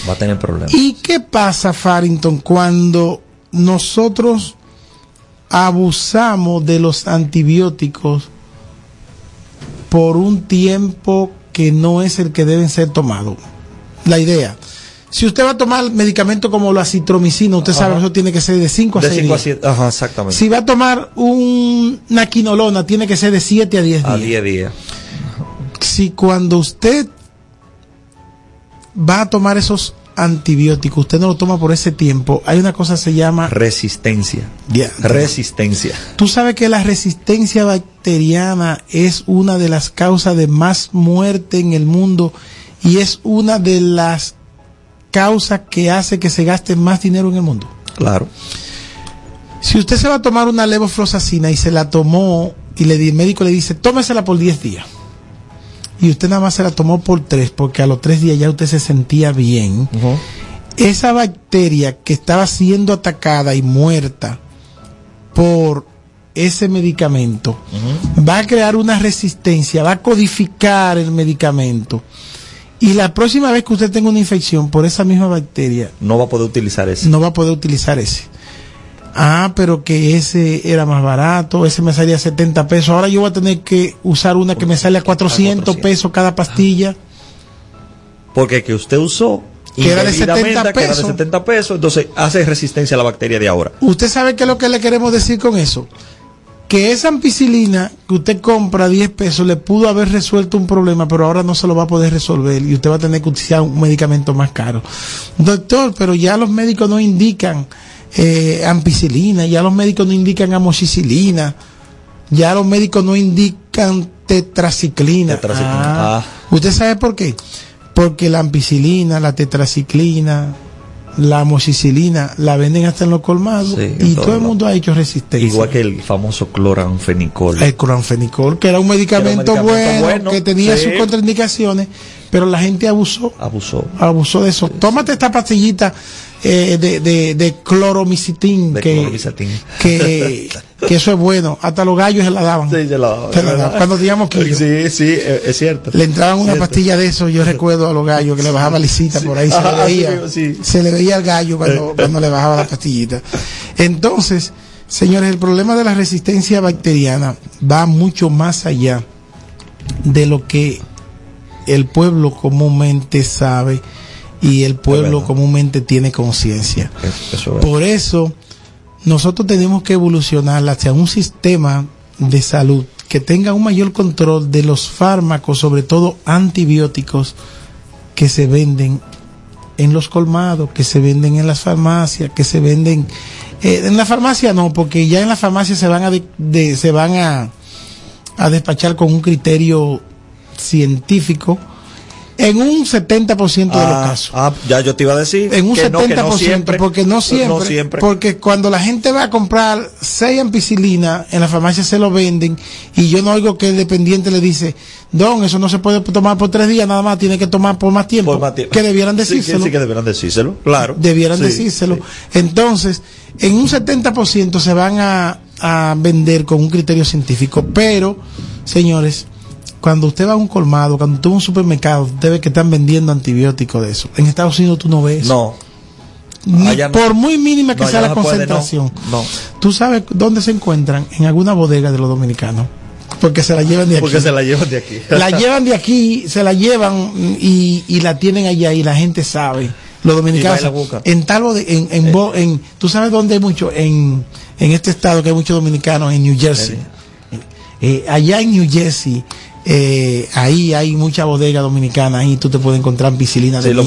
Va 0.08 0.12
a 0.12 0.18
tener 0.18 0.38
problemas. 0.38 0.74
¿Y 0.74 0.96
qué 0.96 1.22
pasa, 1.22 1.72
Farrington, 1.72 2.40
cuando 2.40 3.22
nosotros 3.54 4.56
abusamos 5.50 6.66
de 6.66 6.80
los 6.82 7.08
antibióticos 7.08 8.28
por 9.88 10.18
un 10.18 10.44
tiempo 10.44 11.32
que 11.54 11.72
no 11.72 12.02
es 12.02 12.20
el 12.20 12.34
que 12.34 12.44
deben 12.44 12.68
ser 12.68 12.90
tomados? 12.90 13.38
La 14.04 14.20
idea 14.20 14.58
si 15.12 15.26
usted 15.26 15.44
va 15.44 15.52
a 15.52 15.58
tomar 15.58 15.92
medicamento 15.92 16.50
como 16.50 16.72
la 16.72 16.86
citromicina, 16.86 17.58
usted 17.58 17.74
sabe 17.74 17.96
que 17.96 18.00
eso 18.00 18.12
tiene 18.14 18.32
que 18.32 18.40
ser 18.40 18.58
de 18.58 18.70
5 18.70 19.00
a 19.00 19.02
6 19.02 19.22
días. 19.22 19.58
Ajá, 19.62 19.90
exactamente. 19.90 20.38
Si 20.38 20.48
va 20.48 20.60
a 20.60 20.66
tomar 20.66 21.12
una 21.16 22.26
quinolona, 22.28 22.86
tiene 22.86 23.08
que 23.08 23.18
ser 23.18 23.32
de 23.32 23.42
7 23.42 23.78
a 23.78 23.82
10 23.82 24.04
días. 24.04 24.14
A 24.14 24.18
10 24.18 24.44
días. 24.44 24.74
Si 25.82 26.12
cuando 26.12 26.60
usted 26.60 27.08
va 28.98 29.22
a 29.22 29.30
tomar 29.30 29.58
esos 29.58 29.96
antibióticos, 30.16 31.00
usted 31.00 31.20
no 31.20 31.28
lo 31.28 31.36
toma 31.36 31.60
por 31.60 31.74
ese 31.74 31.92
tiempo, 31.92 32.42
hay 32.46 32.60
una 32.60 32.72
cosa 32.72 32.94
que 32.94 33.02
se 33.02 33.14
llama 33.14 33.50
resistencia. 33.50 34.48
Resistencia. 35.00 35.94
Tú 36.16 36.30
sabes 36.30 36.56
que 36.56 36.70
la 36.70 36.84
resistencia 36.84 37.66
bacteriana 37.66 38.82
es 38.90 39.26
una 39.28 39.58
de 39.58 39.68
las 39.68 39.90
causas 39.90 40.38
de 40.38 40.48
más 40.48 40.90
muerte 40.94 41.60
en 41.60 41.74
el 41.74 41.86
mundo 41.86 42.32
y 42.82 42.98
es 42.98 43.20
una 43.24 43.60
de 43.60 43.82
las 43.82 44.36
causa 45.12 45.66
que 45.66 45.92
hace 45.92 46.20
que 46.20 46.30
se 46.30 46.44
gaste 46.44 46.76
más 46.76 47.02
dinero 47.02 47.30
en 47.30 47.36
el 47.36 47.42
mundo. 47.42 47.68
Claro. 47.96 48.28
Si 49.62 49.78
usted 49.78 49.98
se 49.98 50.10
va 50.10 50.16
a 50.16 50.22
tomar 50.22 50.48
una 50.48 50.66
levofloxacina 50.66 51.52
y 51.52 51.58
se 51.58 51.72
la 51.72 51.90
tomó 51.90 52.54
y 52.76 52.86
le, 52.86 52.96
el 52.96 53.14
médico 53.14 53.44
le 53.44 53.52
dice, 53.52 53.76
tómesela 53.76 54.26
por 54.26 54.38
10 54.38 54.64
días. 54.64 54.86
Y 56.00 56.10
usted 56.10 56.30
nada 56.30 56.42
más 56.42 56.56
se 56.56 56.64
la 56.64 56.72
tomó 56.72 57.00
por 57.02 57.20
3 57.20 57.52
porque 57.52 57.84
a 57.84 57.88
los 57.88 58.02
3 58.02 58.22
días 58.22 58.40
ya 58.40 58.50
usted 58.50 58.66
se 58.66 58.80
sentía 58.80 59.32
bien. 59.32 59.88
Esa 60.78 61.14
bacteria 61.14 62.00
que 62.00 62.14
estaba 62.14 62.48
siendo 62.48 62.94
atacada 62.94 63.54
y 63.54 63.62
muerta 63.62 64.40
por 65.36 65.86
ese 66.34 66.68
medicamento 66.70 67.58
va 68.28 68.40
a 68.40 68.48
crear 68.48 68.76
una 68.76 68.98
resistencia, 68.98 69.84
va 69.84 69.92
a 69.92 70.02
codificar 70.02 70.98
el 70.98 71.12
medicamento 71.12 72.02
y 72.82 72.94
la 72.96 73.14
próxima 73.14 73.52
vez 73.52 73.64
que 73.64 73.74
usted 73.74 73.92
tenga 73.92 74.10
una 74.10 74.18
infección 74.18 74.72
por 74.72 74.88
esa 74.88 75.04
misma 75.04 75.28
bacteria, 75.28 75.92
no 76.02 76.18
va 76.18 76.26
a 76.26 76.28
poder 76.28 76.48
utilizar 76.48 76.90
ese. 76.90 77.10
No 77.10 77.22
va 77.22 77.28
a 77.28 77.34
poder 77.34 77.54
utilizar 77.54 78.00
ese. 78.00 78.24
Ah, 79.14 79.54
pero 79.56 79.84
que 79.84 80.18
ese 80.18 80.62
era 80.72 80.88
más 80.88 81.04
barato, 81.04 81.68
ese 81.68 81.84
me 81.84 81.94
salía 81.94 82.18
70 82.18 82.68
pesos. 82.68 82.90
Ahora 82.90 83.08
yo 83.08 83.22
voy 83.22 83.30
a 83.30 83.34
tener 83.34 83.60
que 83.60 83.96
usar 84.02 84.36
una 84.36 84.56
que 84.56 84.66
me 84.66 84.76
sale 84.78 84.98
a 84.98 85.04
400, 85.04 85.78
pesos 85.78 86.12
cada 86.12 86.36
pastilla. 86.36 86.96
Porque 88.34 88.64
que 88.64 88.74
usted 88.74 88.98
usó 88.98 89.44
que 89.76 89.92
era 89.92 90.04
de 90.04 90.12
70 90.12 90.74
pesos. 90.74 90.98
de 90.98 91.04
70 91.04 91.46
pesos, 91.46 91.76
entonces 91.76 92.08
hace 92.16 92.44
resistencia 92.46 92.96
a 92.96 92.98
la 92.98 93.04
bacteria 93.04 93.38
de 93.38 93.48
ahora. 93.48 93.72
¿Usted 93.80 94.10
sabe 94.10 94.36
qué 94.36 94.44
es 94.44 94.48
lo 94.48 94.58
que 94.58 94.70
le 94.70 94.80
queremos 94.80 95.14
decir 95.14 95.38
con 95.38 95.56
eso? 95.56 95.88
Que 96.72 96.94
esa 96.94 97.10
ampicilina 97.10 97.92
que 98.08 98.14
usted 98.14 98.40
compra 98.40 98.86
a 98.86 98.88
10 98.88 99.10
pesos 99.10 99.46
le 99.46 99.58
pudo 99.58 99.90
haber 99.90 100.10
resuelto 100.10 100.56
un 100.58 100.68
problema, 100.68 101.06
pero 101.06 101.26
ahora 101.26 101.44
no 101.44 101.54
se 101.54 101.68
lo 101.68 101.76
va 101.76 101.84
a 101.84 101.88
poder 101.88 102.14
resolver 102.14 102.62
y 102.62 102.74
usted 102.74 102.90
va 102.90 102.96
a 102.96 103.00
tener 103.00 103.22
que 103.22 103.28
utilizar 103.28 103.60
un 103.60 103.78
medicamento 103.78 104.34
más 104.34 104.52
caro. 104.52 104.82
Doctor, 105.38 105.94
pero 105.98 106.16
ya 106.16 106.38
los 106.38 106.50
médicos 106.50 106.90
no 106.90 106.98
indican 106.98 107.68
eh, 108.16 108.64
ampicilina, 108.66 109.46
ya 109.46 109.62
los 109.62 109.74
médicos 109.74 110.08
no 110.08 110.14
indican 110.14 110.54
amoxicilina, 110.54 111.56
ya 112.30 112.56
los 112.56 112.66
médicos 112.66 113.04
no 113.04 113.18
indican 113.18 114.10
tetraciclina. 114.26 115.36
tetraciclina. 115.36 116.20
Ah, 116.20 116.26
¿Usted 116.52 116.72
sabe 116.72 116.96
por 116.96 117.16
qué? 117.16 117.36
Porque 117.94 118.30
la 118.30 118.40
ampicilina, 118.40 119.20
la 119.20 119.36
tetraciclina, 119.36 120.56
la 121.18 121.42
amoxicilina 121.42 122.34
la 122.38 122.58
venden 122.58 122.86
hasta 122.86 123.04
en 123.04 123.10
los 123.10 123.22
colmados 123.22 123.78
y 124.00 124.16
todo, 124.16 124.36
el 124.36 124.42
mundo 124.42 124.66
ha 124.66 124.74
hecho 124.74 124.94
resistencia. 124.94 125.48
Igual 125.48 125.70
que 125.70 125.82
el 125.82 126.02
famoso 126.02 126.48
cloranfenicol. 126.48 127.62
El 127.62 127.76
cloranfenicol, 127.76 128.60
que 128.60 128.70
era 128.70 128.80
un 128.80 128.88
medicamento, 128.88 129.56
bueno, 129.62 130.32
que 130.32 130.42
tenía 130.42 130.78
sus 130.78 130.94
contraindicaciones, 130.98 131.88
pero 132.30 132.46
la 132.46 132.60
gente 132.60 132.88
abusó. 132.88 133.34
Abusó. 133.40 133.86
Abusó 134.00 134.44
de 134.44 134.50
eso. 134.50 134.70
Tómate 134.70 135.12
esta 135.12 135.32
pastillita 135.32 135.94
eh, 136.44 136.78
de, 136.80 137.00
de, 137.00 137.36
de 137.36 137.56
cloromicitín, 137.64 138.74
que, 138.74 139.20
que, 139.80 140.50
que, 140.88 140.96
eso 140.96 141.12
es 141.12 141.18
bueno. 141.18 141.60
Hasta 141.62 141.86
los 141.86 141.96
gallos 141.96 142.26
se 142.26 142.32
la 142.32 142.42
daban. 142.42 142.70
Sí, 142.70 142.88
se 142.88 142.98
la 142.98 143.10
daban. 143.10 143.78
Cuando 143.78 143.98
digamos 143.98 144.30
que 144.30 144.56
Sí, 144.56 144.90
sí, 144.90 145.18
es 145.46 145.58
cierto. 145.58 145.92
Le 145.94 146.06
entraban 146.06 146.40
una 146.40 146.56
pastilla 146.56 146.98
de 146.98 147.06
eso, 147.06 147.30
yo 147.30 147.46
recuerdo 147.46 147.88
a 147.88 147.94
los 147.94 148.06
gallos 148.06 148.36
que 148.36 148.44
le 148.44 148.50
bajaba 148.52 148.80
lisita 148.80 149.20
por 149.22 149.38
ahí, 149.38 149.52
se 149.52 149.62
le 149.62 149.84
veía, 149.84 150.28
se 150.64 150.84
le 150.84 150.92
veía 150.92 151.18
al 151.18 151.24
gallo 151.24 151.58
cuando, 151.60 151.94
cuando 151.96 152.20
le 152.20 152.30
bajaba 152.30 152.56
la 152.56 152.68
pastillita. 152.68 153.22
Entonces, 153.78 154.52
señores, 154.88 155.30
el 155.30 155.38
problema 155.38 155.76
de 155.76 155.84
la 155.84 155.94
resistencia 155.94 156.60
bacteriana 156.60 157.36
va 157.70 157.86
mucho 157.86 158.32
más 158.32 158.66
allá 158.66 159.04
de 160.04 160.26
lo 160.26 160.48
que 160.48 160.82
el 161.68 161.86
pueblo 161.86 162.32
comúnmente 162.32 163.24
sabe 163.24 163.82
y 164.42 164.64
el 164.64 164.76
pueblo 164.76 165.24
comúnmente 165.24 165.82
tiene 165.82 166.12
conciencia. 166.12 166.92
Por 167.62 167.84
eso, 167.84 168.34
nosotros 169.06 169.48
tenemos 169.48 169.84
que 169.84 169.94
evolucionar 169.94 170.68
hacia 170.68 170.94
un 170.94 171.08
sistema 171.08 171.86
de 172.18 172.42
salud 172.42 172.86
que 173.08 173.20
tenga 173.20 173.54
un 173.54 173.64
mayor 173.64 173.92
control 173.92 174.52
de 174.52 174.64
los 174.64 174.90
fármacos, 174.90 175.60
sobre 175.60 175.84
todo 175.84 176.18
antibióticos, 176.26 177.36
que 178.16 178.30
se 178.30 178.48
venden 178.48 179.02
en 179.78 179.94
los 179.94 180.10
colmados, 180.10 180.70
que 180.72 180.84
se 180.84 181.00
venden 181.00 181.38
en 181.38 181.48
las 181.48 181.62
farmacias, 181.62 182.32
que 182.34 182.44
se 182.44 182.60
venden 182.60 183.08
eh, 183.64 183.82
en 183.86 183.98
la 183.98 184.06
farmacia 184.06 184.54
no, 184.54 184.74
porque 184.74 185.08
ya 185.08 185.22
en 185.22 185.28
la 185.28 185.36
farmacia 185.36 185.76
se 185.76 185.88
van 185.88 186.04
a 186.04 186.12
se 186.76 186.92
van 186.92 187.16
a, 187.16 187.50
a 188.38 188.50
despachar 188.50 188.96
con 188.96 189.14
un 189.14 189.22
criterio 189.22 190.02
científico 190.58 191.58
en 192.42 192.58
un 192.58 192.86
70% 192.86 193.56
de 193.56 193.66
los 193.66 193.76
ah, 193.76 194.06
casos. 194.10 194.32
Ah, 194.34 194.54
ya 194.68 194.82
yo 194.82 194.96
te 194.96 195.04
iba 195.04 195.14
a 195.14 195.18
decir. 195.18 195.54
En 195.54 195.70
un 195.70 195.76
70%, 195.76 196.78
porque 196.78 197.06
no 197.06 197.22
siempre, 197.22 198.00
Porque 198.00 198.38
cuando 198.38 198.70
la 198.70 198.80
gente 198.80 199.12
va 199.12 199.24
a 199.24 199.30
comprar 199.30 199.90
6 200.02 200.42
ampicilina, 200.42 201.26
en 201.32 201.40
la 201.42 201.48
farmacia 201.48 201.84
se 201.84 202.00
lo 202.00 202.10
venden, 202.10 202.58
y 202.96 203.10
yo 203.10 203.22
no 203.22 203.32
oigo 203.32 203.58
que 203.58 203.70
el 203.70 203.78
dependiente 203.78 204.32
le 204.32 204.42
dice, 204.42 204.76
Don, 205.12 205.44
eso 205.44 205.60
no 205.60 205.70
se 205.70 205.80
puede 205.80 206.02
tomar 206.02 206.38
por 206.38 206.50
tres 206.50 206.68
días, 206.68 206.88
nada 206.88 207.02
más 207.02 207.20
tiene 207.20 207.38
que 207.38 207.48
tomar 207.48 207.78
por 207.78 207.92
más 207.92 208.08
tiempo. 208.08 208.40
Que 208.72 208.82
debieran 208.82 209.16
decírselo. 209.16 209.64
Sí, 209.64 209.72
que, 209.72 209.80
debieran 209.80 210.06
decírselo, 210.06 210.56
claro. 210.64 210.96
Debieran 210.98 211.40
decírselo. 211.40 212.00
Entonces, 212.34 213.04
en 213.40 213.54
un 213.54 213.68
70% 213.68 214.60
se 214.60 214.74
van 214.74 215.00
a, 215.00 215.40
a 215.60 215.96
vender 215.98 216.46
con 216.46 216.60
un 216.60 216.70
criterio 216.70 217.06
científico, 217.06 217.66
pero, 217.74 218.18
señores, 218.64 219.28
cuando 219.82 220.08
usted 220.08 220.28
va 220.28 220.34
a 220.34 220.36
un 220.36 220.48
colmado, 220.48 220.98
cuando 220.98 221.16
usted 221.16 221.30
va 221.30 221.34
a 221.34 221.36
un 221.36 221.42
supermercado, 221.42 222.04
usted 222.04 222.32
ve 222.32 222.40
que 222.40 222.50
están 222.50 222.70
vendiendo 222.70 223.12
antibióticos 223.12 223.82
de 223.82 223.92
eso. 223.92 224.10
En 224.16 224.28
Estados 224.28 224.58
Unidos 224.60 224.80
tú 224.80 224.88
no 224.88 225.02
ves. 225.02 225.26
No. 225.26 225.56
por 226.94 227.14
muy 227.14 227.38
mínima 227.38 227.76
que 227.76 227.86
sea 227.88 228.02
la 228.02 228.14
concentración. 228.14 228.92
no, 229.10 229.26
Tú 229.60 229.74
sabes 229.74 230.04
dónde 230.12 230.42
se 230.42 230.52
encuentran 230.52 231.06
en 231.18 231.26
alguna 231.26 231.54
bodega 231.54 231.92
de 231.92 231.98
los 231.98 232.08
dominicanos. 232.08 232.68
Porque 233.20 233.44
se 233.44 233.56
la 233.56 233.64
llevan 233.64 233.90
de 233.90 233.96
aquí. 233.96 234.02
Porque 234.02 234.22
se 234.22 234.32
la 234.32 234.42
llevan 234.42 234.70
de 234.70 234.78
aquí. 234.78 235.02
la 235.10 235.30
llevan 235.30 235.66
de 235.66 235.76
aquí, 235.76 236.26
se 236.28 236.44
la 236.44 236.54
llevan 236.54 237.12
y, 237.40 237.84
y 237.88 238.02
la 238.02 238.18
tienen 238.18 238.48
allá 238.48 238.74
y 238.74 238.84
la 238.84 238.96
gente 238.96 239.24
sabe. 239.24 239.70
Los 240.04 240.16
dominicanos. 240.16 240.64
En 241.04 241.26
tal 241.26 241.44
en, 241.58 241.88
en, 241.92 242.08
eh. 242.08 242.32
en, 242.36 242.62
tú 242.78 242.90
sabes 242.90 243.12
dónde 243.12 243.36
hay 243.36 243.40
mucho 243.40 243.72
en, 243.72 244.26
en 244.60 244.72
este 244.72 244.90
estado 244.90 245.22
que 245.22 245.30
hay 245.30 245.36
muchos 245.36 245.56
dominicanos 245.56 246.14
en 246.14 246.24
New 246.24 246.40
Jersey. 246.40 246.80
Eh, 247.82 248.06
allá 248.08 248.42
en 248.42 248.52
New 248.52 248.68
Jersey 248.70 249.24
eh, 249.66 250.28
ahí 250.34 250.74
hay 250.74 250.96
mucha 250.96 251.26
bodega 251.26 251.62
dominicana, 251.62 252.20
ahí 252.20 252.38
tú 252.38 252.50
te 252.50 252.60
puedes 252.60 252.80
encontrar 252.80 253.16
piscilina 253.16 253.62
de 253.62 253.74
la 253.74 253.82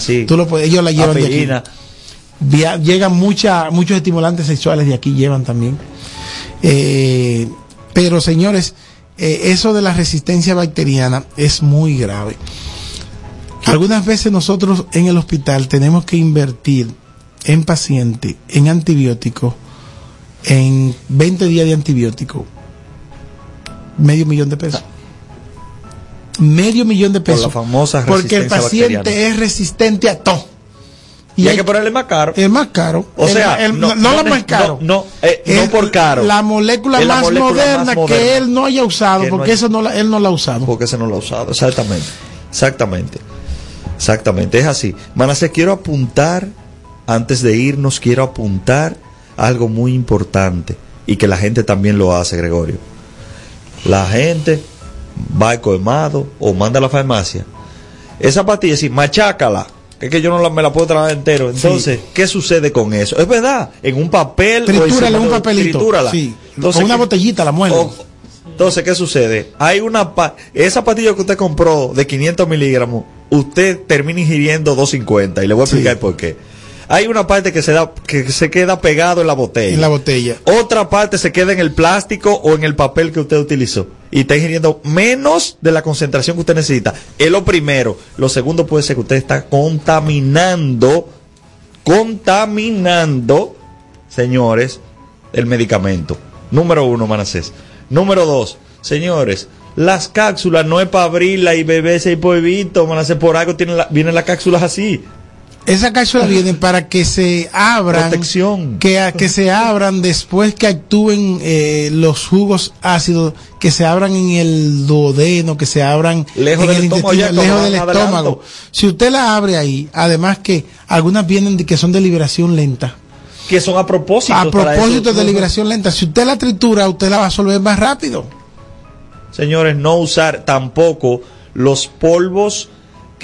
sí. 0.00 0.24
Tú 0.26 0.36
lo 0.36 0.46
puedes, 0.46 0.68
ellos 0.68 0.82
la 0.82 0.92
llevan 0.92 1.16
de 1.16 1.26
aquí. 1.26 2.82
llegan 2.82 3.12
mucha, 3.12 3.70
muchos 3.70 3.96
estimulantes 3.96 4.46
sexuales 4.46 4.86
de 4.86 4.94
aquí 4.94 5.12
llevan 5.12 5.44
también. 5.44 5.76
Eh, 6.62 7.48
pero 7.92 8.20
señores, 8.20 8.74
eh, 9.18 9.40
eso 9.44 9.74
de 9.74 9.82
la 9.82 9.92
resistencia 9.92 10.54
bacteriana 10.54 11.24
es 11.36 11.62
muy 11.62 11.98
grave. 11.98 12.36
Algunas 13.66 14.04
veces 14.04 14.32
nosotros 14.32 14.86
en 14.92 15.06
el 15.06 15.16
hospital 15.16 15.68
tenemos 15.68 16.04
que 16.04 16.16
invertir 16.16 16.90
en 17.44 17.64
paciente, 17.64 18.36
en 18.48 18.68
antibióticos, 18.68 19.54
en 20.44 20.94
20 21.08 21.46
días 21.46 21.66
de 21.66 21.74
antibiótico, 21.74 22.46
medio 23.98 24.26
millón 24.26 24.48
de 24.50 24.56
pesos. 24.56 24.82
Medio 26.38 26.84
millón 26.84 27.12
de 27.12 27.20
pesos. 27.20 27.42
Por 27.42 27.48
la 27.54 27.62
famosa 27.62 28.04
porque 28.06 28.36
el 28.36 28.46
paciente 28.48 28.96
bacteriana. 28.96 29.28
es 29.28 29.36
resistente 29.38 30.08
a 30.08 30.18
todo. 30.18 30.46
Y 31.36 31.48
hay 31.48 31.56
que 31.56 31.64
ponerle 31.64 31.90
más 31.90 32.04
caro. 32.04 32.32
Es 32.36 32.48
más 32.48 32.68
caro. 32.68 33.06
O 33.16 33.26
sea, 33.26 33.64
el- 33.64 33.78
no- 33.78 33.94
no, 33.96 34.10
no 34.16 34.22
lo 34.22 34.30
más 34.30 34.44
caro. 34.44 34.78
no- 34.80 34.98
no, 34.98 35.06
eh, 35.22 35.42
no 35.46 35.68
por 35.70 35.90
caro. 35.90 36.22
La 36.22 36.42
molécula, 36.42 37.00
la 37.00 37.06
más, 37.14 37.22
molécula 37.24 37.50
moderna 37.50 37.84
más 37.84 37.96
moderna. 37.96 38.16
que 38.22 38.36
él 38.36 38.52
no 38.52 38.64
haya 38.66 38.84
usado, 38.84 39.24
porque 39.28 39.52
eso 39.52 39.68
no 39.68 39.82
la- 39.82 39.96
él 39.96 40.10
no 40.10 40.20
la 40.20 40.28
ha 40.28 40.32
usado. 40.32 40.64
Porque 40.66 40.84
ese 40.84 40.96
no 40.96 41.06
lo 41.06 41.16
ha 41.16 41.18
usado. 41.18 41.50
Exactamente. 41.50 42.06
Exactamente. 42.50 43.18
Exactamente. 43.96 44.58
Es 44.58 44.66
así. 44.66 44.94
Manase, 45.16 45.50
quiero 45.50 45.72
apuntar, 45.72 46.46
antes 47.06 47.42
de 47.42 47.56
irnos, 47.56 47.98
quiero 48.00 48.22
apuntar 48.22 48.96
algo 49.36 49.68
muy 49.68 49.92
importante 49.94 50.76
y 51.06 51.16
que 51.16 51.26
la 51.26 51.36
gente 51.36 51.64
también 51.64 51.98
lo 51.98 52.14
hace, 52.16 52.36
Gregorio. 52.36 52.76
La 53.84 54.06
gente 54.06 54.62
va 55.40 55.50
al 55.50 55.60
colmado 55.60 56.26
o 56.38 56.52
manda 56.54 56.78
a 56.78 56.82
la 56.82 56.88
farmacia. 56.88 57.44
Esa 58.18 58.44
pastilla, 58.46 58.76
sí, 58.76 58.88
machácala. 58.88 59.66
que 59.98 60.06
Es 60.06 60.12
que 60.12 60.20
yo 60.20 60.30
no 60.30 60.40
la- 60.42 60.50
me 60.50 60.60
la 60.62 60.72
puedo 60.72 60.86
tragar 60.88 61.12
entero. 61.12 61.50
Entonces, 61.50 62.00
¿qué 62.12 62.26
sucede 62.26 62.72
con 62.72 62.92
eso? 62.94 63.16
Es 63.16 63.28
verdad, 63.28 63.70
en 63.82 63.94
un 63.96 64.10
papel. 64.10 64.64
o 64.64 64.66
Tritúrale 64.66 64.90
encima 65.06 65.18
un 65.20 65.30
papelito. 65.30 65.78
tritúrala. 65.78 66.10
Sí. 66.10 66.34
Entonces, 66.56 66.82
una 66.84 66.94
¿qué- 66.94 66.98
botellita 66.98 67.44
la 67.44 67.52
muerde. 67.52 67.76
entonces, 68.46 68.82
¿qué 68.82 68.94
sucede? 68.94 69.50
Hay 69.58 69.80
una 69.80 70.14
pa- 70.14 70.34
esa 70.52 70.82
pastilla 70.84 71.14
que 71.14 71.20
usted 71.20 71.36
compró 71.36 71.92
de 71.94 72.06
500 72.06 72.46
miligramos, 72.48 73.04
usted 73.30 73.80
termina 73.86 74.20
ingiriendo 74.20 74.74
250 74.74 75.44
y 75.44 75.46
le 75.48 75.54
voy 75.54 75.62
a 75.62 75.64
explicar 75.64 75.94
Sí. 75.94 75.98
por 76.00 76.16
qué. 76.16 76.36
Hay 76.88 77.06
una 77.06 77.26
parte 77.26 77.52
que 77.52 77.62
se 77.62 77.72
da 77.72 77.92
que 78.06 78.30
se 78.30 78.50
queda 78.50 78.80
pegado 78.80 79.20
en 79.20 79.26
la 79.26 79.32
botella. 79.34 79.74
en 79.74 79.80
la 79.80 79.88
botella. 79.88 80.36
Otra 80.44 80.90
parte 80.90 81.18
se 81.18 81.32
queda 81.32 81.52
en 81.52 81.58
el 81.60 81.72
plástico 81.72 82.32
o 82.34 82.54
en 82.54 82.64
el 82.64 82.74
papel 82.76 83.10
que 83.12 83.20
usted 83.20 83.38
utilizó. 83.38 83.86
Y 84.10 84.20
está 84.20 84.36
ingiriendo 84.36 84.80
menos 84.84 85.58
de 85.60 85.72
la 85.72 85.82
concentración 85.82 86.36
que 86.36 86.40
usted 86.40 86.54
necesita. 86.54 86.94
Es 87.18 87.30
lo 87.30 87.44
primero. 87.44 87.98
Lo 88.16 88.28
segundo 88.28 88.66
puede 88.66 88.82
ser 88.84 88.96
que 88.96 89.00
usted 89.02 89.16
está 89.16 89.46
contaminando, 89.46 91.08
contaminando, 91.82 93.56
señores, 94.08 94.80
el 95.32 95.46
medicamento. 95.46 96.16
Número 96.50 96.84
uno, 96.84 97.06
Manacés. 97.06 97.52
Número 97.90 98.24
dos, 98.26 98.58
señores, 98.80 99.48
las 99.76 100.08
cápsulas 100.08 100.64
no 100.66 100.80
es 100.80 100.88
para 100.88 101.04
abrirla 101.04 101.54
y 101.54 101.64
beberse 101.64 102.12
y 102.12 102.16
polvito, 102.16 102.86
Manacés, 102.86 103.16
por 103.16 103.36
algo 103.36 103.56
tienen 103.56 103.76
la- 103.76 103.88
vienen 103.90 104.14
las 104.14 104.24
cápsulas 104.24 104.62
así. 104.62 105.02
Esas 105.66 105.92
cápsulas 105.92 106.28
vienen 106.28 106.56
para 106.56 106.88
que 106.88 107.06
se 107.06 107.48
abran. 107.52 108.10
Protección. 108.10 108.78
Que, 108.78 109.00
a- 109.00 109.12
que 109.12 109.30
se 109.30 109.50
abran 109.50 110.02
después 110.02 110.54
que 110.54 110.66
actúen 110.66 111.38
eh, 111.40 111.88
los 111.90 112.26
jugos 112.26 112.74
ácidos, 112.82 113.32
que 113.58 113.70
se 113.70 113.86
abran 113.86 114.14
en 114.14 114.30
el 114.32 114.86
duodeno, 114.86 115.56
que 115.56 115.64
se 115.64 115.82
abran 115.82 116.26
Lejos 116.34 116.64
en 116.64 116.68
del 116.68 116.76
el 116.76 116.84
estómago, 116.84 117.12
ya, 117.14 117.32
lejos 117.32 117.62
del 117.62 117.74
estómago. 117.76 118.42
Si 118.72 118.86
usted 118.86 119.10
la 119.10 119.36
abre 119.36 119.56
ahí, 119.56 119.88
además 119.94 120.38
que 120.40 120.66
algunas 120.86 121.26
vienen 121.26 121.56
de, 121.56 121.64
que 121.64 121.78
son 121.78 121.92
de 121.92 122.00
liberación 122.02 122.54
lenta. 122.56 122.96
Que 123.48 123.60
son 123.60 123.78
a 123.78 123.86
propósito. 123.86 124.34
A 124.34 124.50
propósito 124.50 125.10
eso. 125.10 125.18
de 125.18 125.24
liberación 125.24 125.68
lenta, 125.68 125.90
si 125.90 126.04
usted 126.04 126.26
la 126.26 126.36
tritura, 126.36 126.86
usted 126.90 127.08
la 127.08 127.16
va 127.18 127.22
a 127.22 127.26
absorber 127.26 127.58
más 127.60 127.78
rápido. 127.78 128.26
Señores, 129.32 129.76
no 129.76 129.96
usar 129.96 130.44
tampoco 130.44 131.22
los 131.54 131.86
polvos 131.86 132.68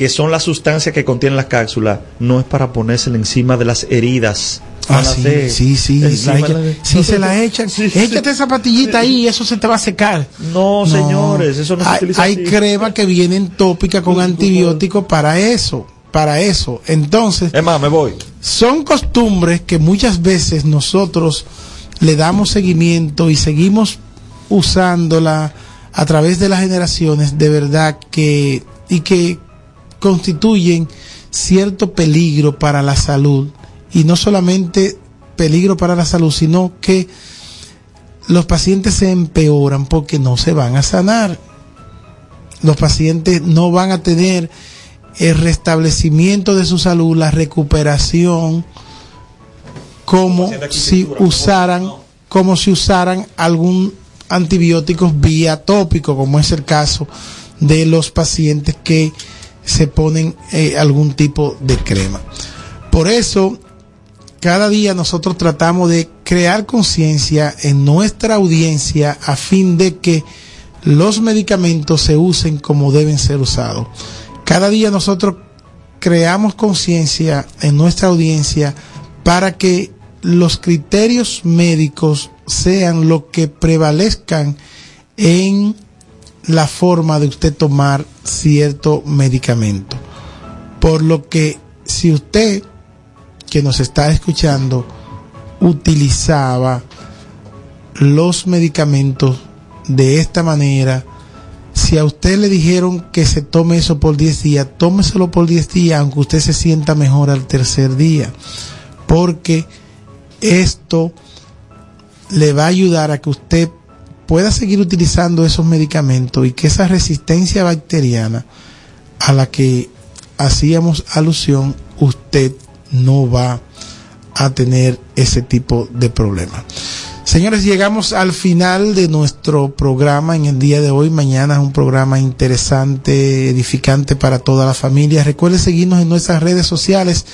que 0.01 0.09
son 0.09 0.31
las 0.31 0.45
sustancias 0.45 0.95
que 0.95 1.05
contienen 1.05 1.37
las 1.37 1.45
cápsulas. 1.45 1.99
No 2.21 2.41
es 2.41 2.47
para 2.47 2.73
ponérsela 2.73 3.17
encima 3.19 3.59
de 3.59 3.67
las 3.67 3.85
heridas. 3.91 4.63
Ah, 4.89 5.05
sí, 5.05 5.51
sí, 5.51 5.77
sí. 5.77 5.99
la 6.01 6.39
echa- 6.39 6.55
de- 6.59 6.79
si 6.83 7.05
se 7.05 7.19
la 7.19 7.43
echan, 7.43 7.69
Sí, 7.69 7.91
sí. 7.91 7.99
échate 7.99 8.31
esa 8.31 8.49
patillita 8.49 9.01
ahí 9.01 9.25
y 9.25 9.29
eso 9.29 9.45
se 9.45 9.59
te 9.59 9.67
va 9.67 9.75
a 9.75 9.79
secar. 9.79 10.27
No, 10.55 10.87
señores, 10.87 11.59
eso 11.59 11.77
no 11.77 11.85
se 11.85 11.91
hay, 11.91 11.97
utiliza 11.99 12.23
Hay 12.23 12.33
así. 12.33 12.45
crema 12.45 12.95
que 12.95 13.05
vienen 13.05 13.51
tópica 13.51 14.01
con 14.01 14.19
antibióticos 14.23 15.05
para 15.05 15.39
eso, 15.39 15.87
para 16.11 16.41
eso. 16.41 16.81
Entonces, 16.87 17.53
Es 17.53 17.63
más, 17.63 17.79
me 17.79 17.89
voy. 17.89 18.15
son 18.41 18.85
costumbres 18.85 19.61
que 19.61 19.79
muchas 19.79 20.23
veces 20.23 20.65
nosotros 20.65 21.45
le 22.01 22.17
damos 22.17 22.49
seguimiento 22.49 23.29
y 23.29 23.37
seguimos 23.37 23.99
usándola 24.49 25.53
a 25.93 26.07
través 26.07 26.39
de 26.39 26.49
las 26.49 26.61
generaciones 26.61 27.37
de 27.37 27.51
verdad 27.51 27.99
que 28.11 28.63
y 28.89 29.01
que 29.01 29.39
constituyen 30.01 30.89
cierto 31.31 31.93
peligro 31.93 32.59
para 32.59 32.83
la 32.83 32.97
salud. 32.97 33.49
Y 33.93 34.05
no 34.05 34.17
solamente 34.17 34.99
peligro 35.37 35.77
para 35.77 35.97
la 35.97 36.05
salud 36.05 36.31
sino 36.31 36.73
que 36.81 37.09
los 38.29 38.47
pacientes 38.47 38.95
se 38.95 39.11
empeoran 39.11 39.87
porque 39.87 40.19
no 40.19 40.37
se 40.37 40.53
van 40.53 40.77
a 40.77 40.83
sanar. 40.83 41.39
Los 42.63 42.77
pacientes 42.77 43.43
no 43.43 43.71
van 43.71 43.91
a 43.91 44.03
tener 44.03 44.51
el 45.19 45.37
restablecimiento 45.37 46.55
de 46.55 46.65
su 46.65 46.79
salud, 46.79 47.17
la 47.17 47.31
recuperación, 47.31 48.65
como 50.05 50.51
si 50.71 51.09
usaran, 51.19 51.91
como 52.29 52.57
si 52.57 52.71
usaran 52.71 53.27
algún 53.37 53.95
antibiótico 54.29 55.13
vía 55.15 55.65
tópico, 55.65 56.17
como 56.17 56.39
es 56.39 56.53
el 56.53 56.65
caso 56.65 57.09
de 57.59 57.87
los 57.87 58.11
pacientes 58.11 58.77
que 58.83 59.13
se 59.65 59.87
ponen 59.87 60.35
eh, 60.53 60.79
algún 60.79 61.15
tipo 61.15 61.57
de 61.61 61.77
crema. 61.77 62.21
Por 62.91 63.09
eso, 63.09 63.59
cada 64.41 64.69
día 64.69 64.95
nosotros 64.95 65.37
tratamos 65.39 65.91
de 65.91 66.09
crear 66.25 66.67
conciencia 66.67 67.55
en 67.63 67.85
nuestra 67.85 68.37
audiencia 68.37 69.19
a 69.23 69.37
fin 69.37 69.77
de 69.77 69.99
que 69.99 70.25
los 70.83 71.21
medicamentos 71.21 72.01
se 72.03 72.17
usen 72.17 72.59
como 72.59 72.93
deben 72.93 73.19
ser 73.19 73.39
usados. 73.39 73.87
Cada 74.45 74.71
día 74.71 74.91
nosotros 74.91 75.37
creamos 75.99 76.55
conciencia 76.55 77.47
en 77.61 77.77
nuestra 77.77 78.09
audiencia 78.09 78.75
para 79.23 79.57
que 79.59 79.93
los 80.23 80.59
criterios 80.59 81.43
médicos 81.45 82.31
sean 82.47 83.09
lo 83.09 83.31
que 83.31 83.49
prevalezcan 83.49 84.57
en 85.17 85.77
la 86.47 86.67
forma 86.67 87.21
de 87.21 87.29
usted 87.29 87.55
tomar 87.55 88.05
cierto 88.25 89.03
medicamento. 89.05 89.97
Por 90.81 91.03
lo 91.03 91.29
que 91.29 91.59
si 91.85 92.13
usted 92.13 92.63
que 93.49 93.63
nos 93.63 93.81
está 93.81 94.11
escuchando 94.11 94.87
utilizaba 95.61 96.83
los 97.95 98.47
medicamentos 98.47 99.39
de 99.89 100.21
esta 100.21 100.43
manera, 100.43 101.05
si 101.73 101.99
a 101.99 102.05
usted 102.05 102.39
le 102.39 102.49
dijeron 102.49 103.07
que 103.13 103.27
se 103.27 103.43
tome 103.43 103.77
eso 103.77 104.01
por 104.01 104.17
10 104.17 104.43
días, 104.43 104.69
tómeselo 104.79 105.31
por 105.31 105.47
10 105.47 105.69
días, 105.69 106.01
aunque 106.01 106.21
usted 106.21 106.41
se 106.41 106.53
sienta 106.53 106.95
mejor 106.95 107.31
al 107.31 107.47
tercer 107.47 107.97
día, 107.97 108.33
porque 109.07 109.67
esto 110.41 111.13
le 112.31 112.53
va 112.53 112.65
a 112.65 112.69
ayudar 112.69 113.11
a 113.11 113.21
que 113.21 113.31
usted 113.31 113.69
pueda 114.31 114.53
seguir 114.53 114.79
utilizando 114.79 115.45
esos 115.45 115.67
medicamentos 115.67 116.47
y 116.47 116.53
que 116.53 116.69
esa 116.69 116.87
resistencia 116.87 117.65
bacteriana 117.65 118.47
a 119.19 119.33
la 119.33 119.47
que 119.47 119.91
hacíamos 120.39 121.05
alusión, 121.15 121.75
usted 121.99 122.53
no 122.93 123.29
va 123.29 123.61
a 124.37 124.51
tener 124.51 125.01
ese 125.17 125.43
tipo 125.43 125.89
de 125.93 126.11
problema. 126.11 126.65
Señores, 127.25 127.65
llegamos 127.65 128.13
al 128.13 128.31
final 128.31 128.95
de 128.95 129.09
nuestro 129.09 129.75
programa 129.75 130.37
en 130.37 130.45
el 130.45 130.61
día 130.61 130.81
de 130.81 130.93
hoy. 130.93 131.11
Mañana 131.11 131.55
es 131.55 131.61
un 131.61 131.73
programa 131.73 132.21
interesante, 132.21 133.51
edificante 133.51 134.15
para 134.15 134.39
toda 134.39 134.65
la 134.65 134.75
familia. 134.75 135.25
Recuerde 135.25 135.59
seguirnos 135.59 136.01
en 136.01 136.09
nuestras 136.09 136.41
redes 136.41 136.69
sociales 136.69 137.27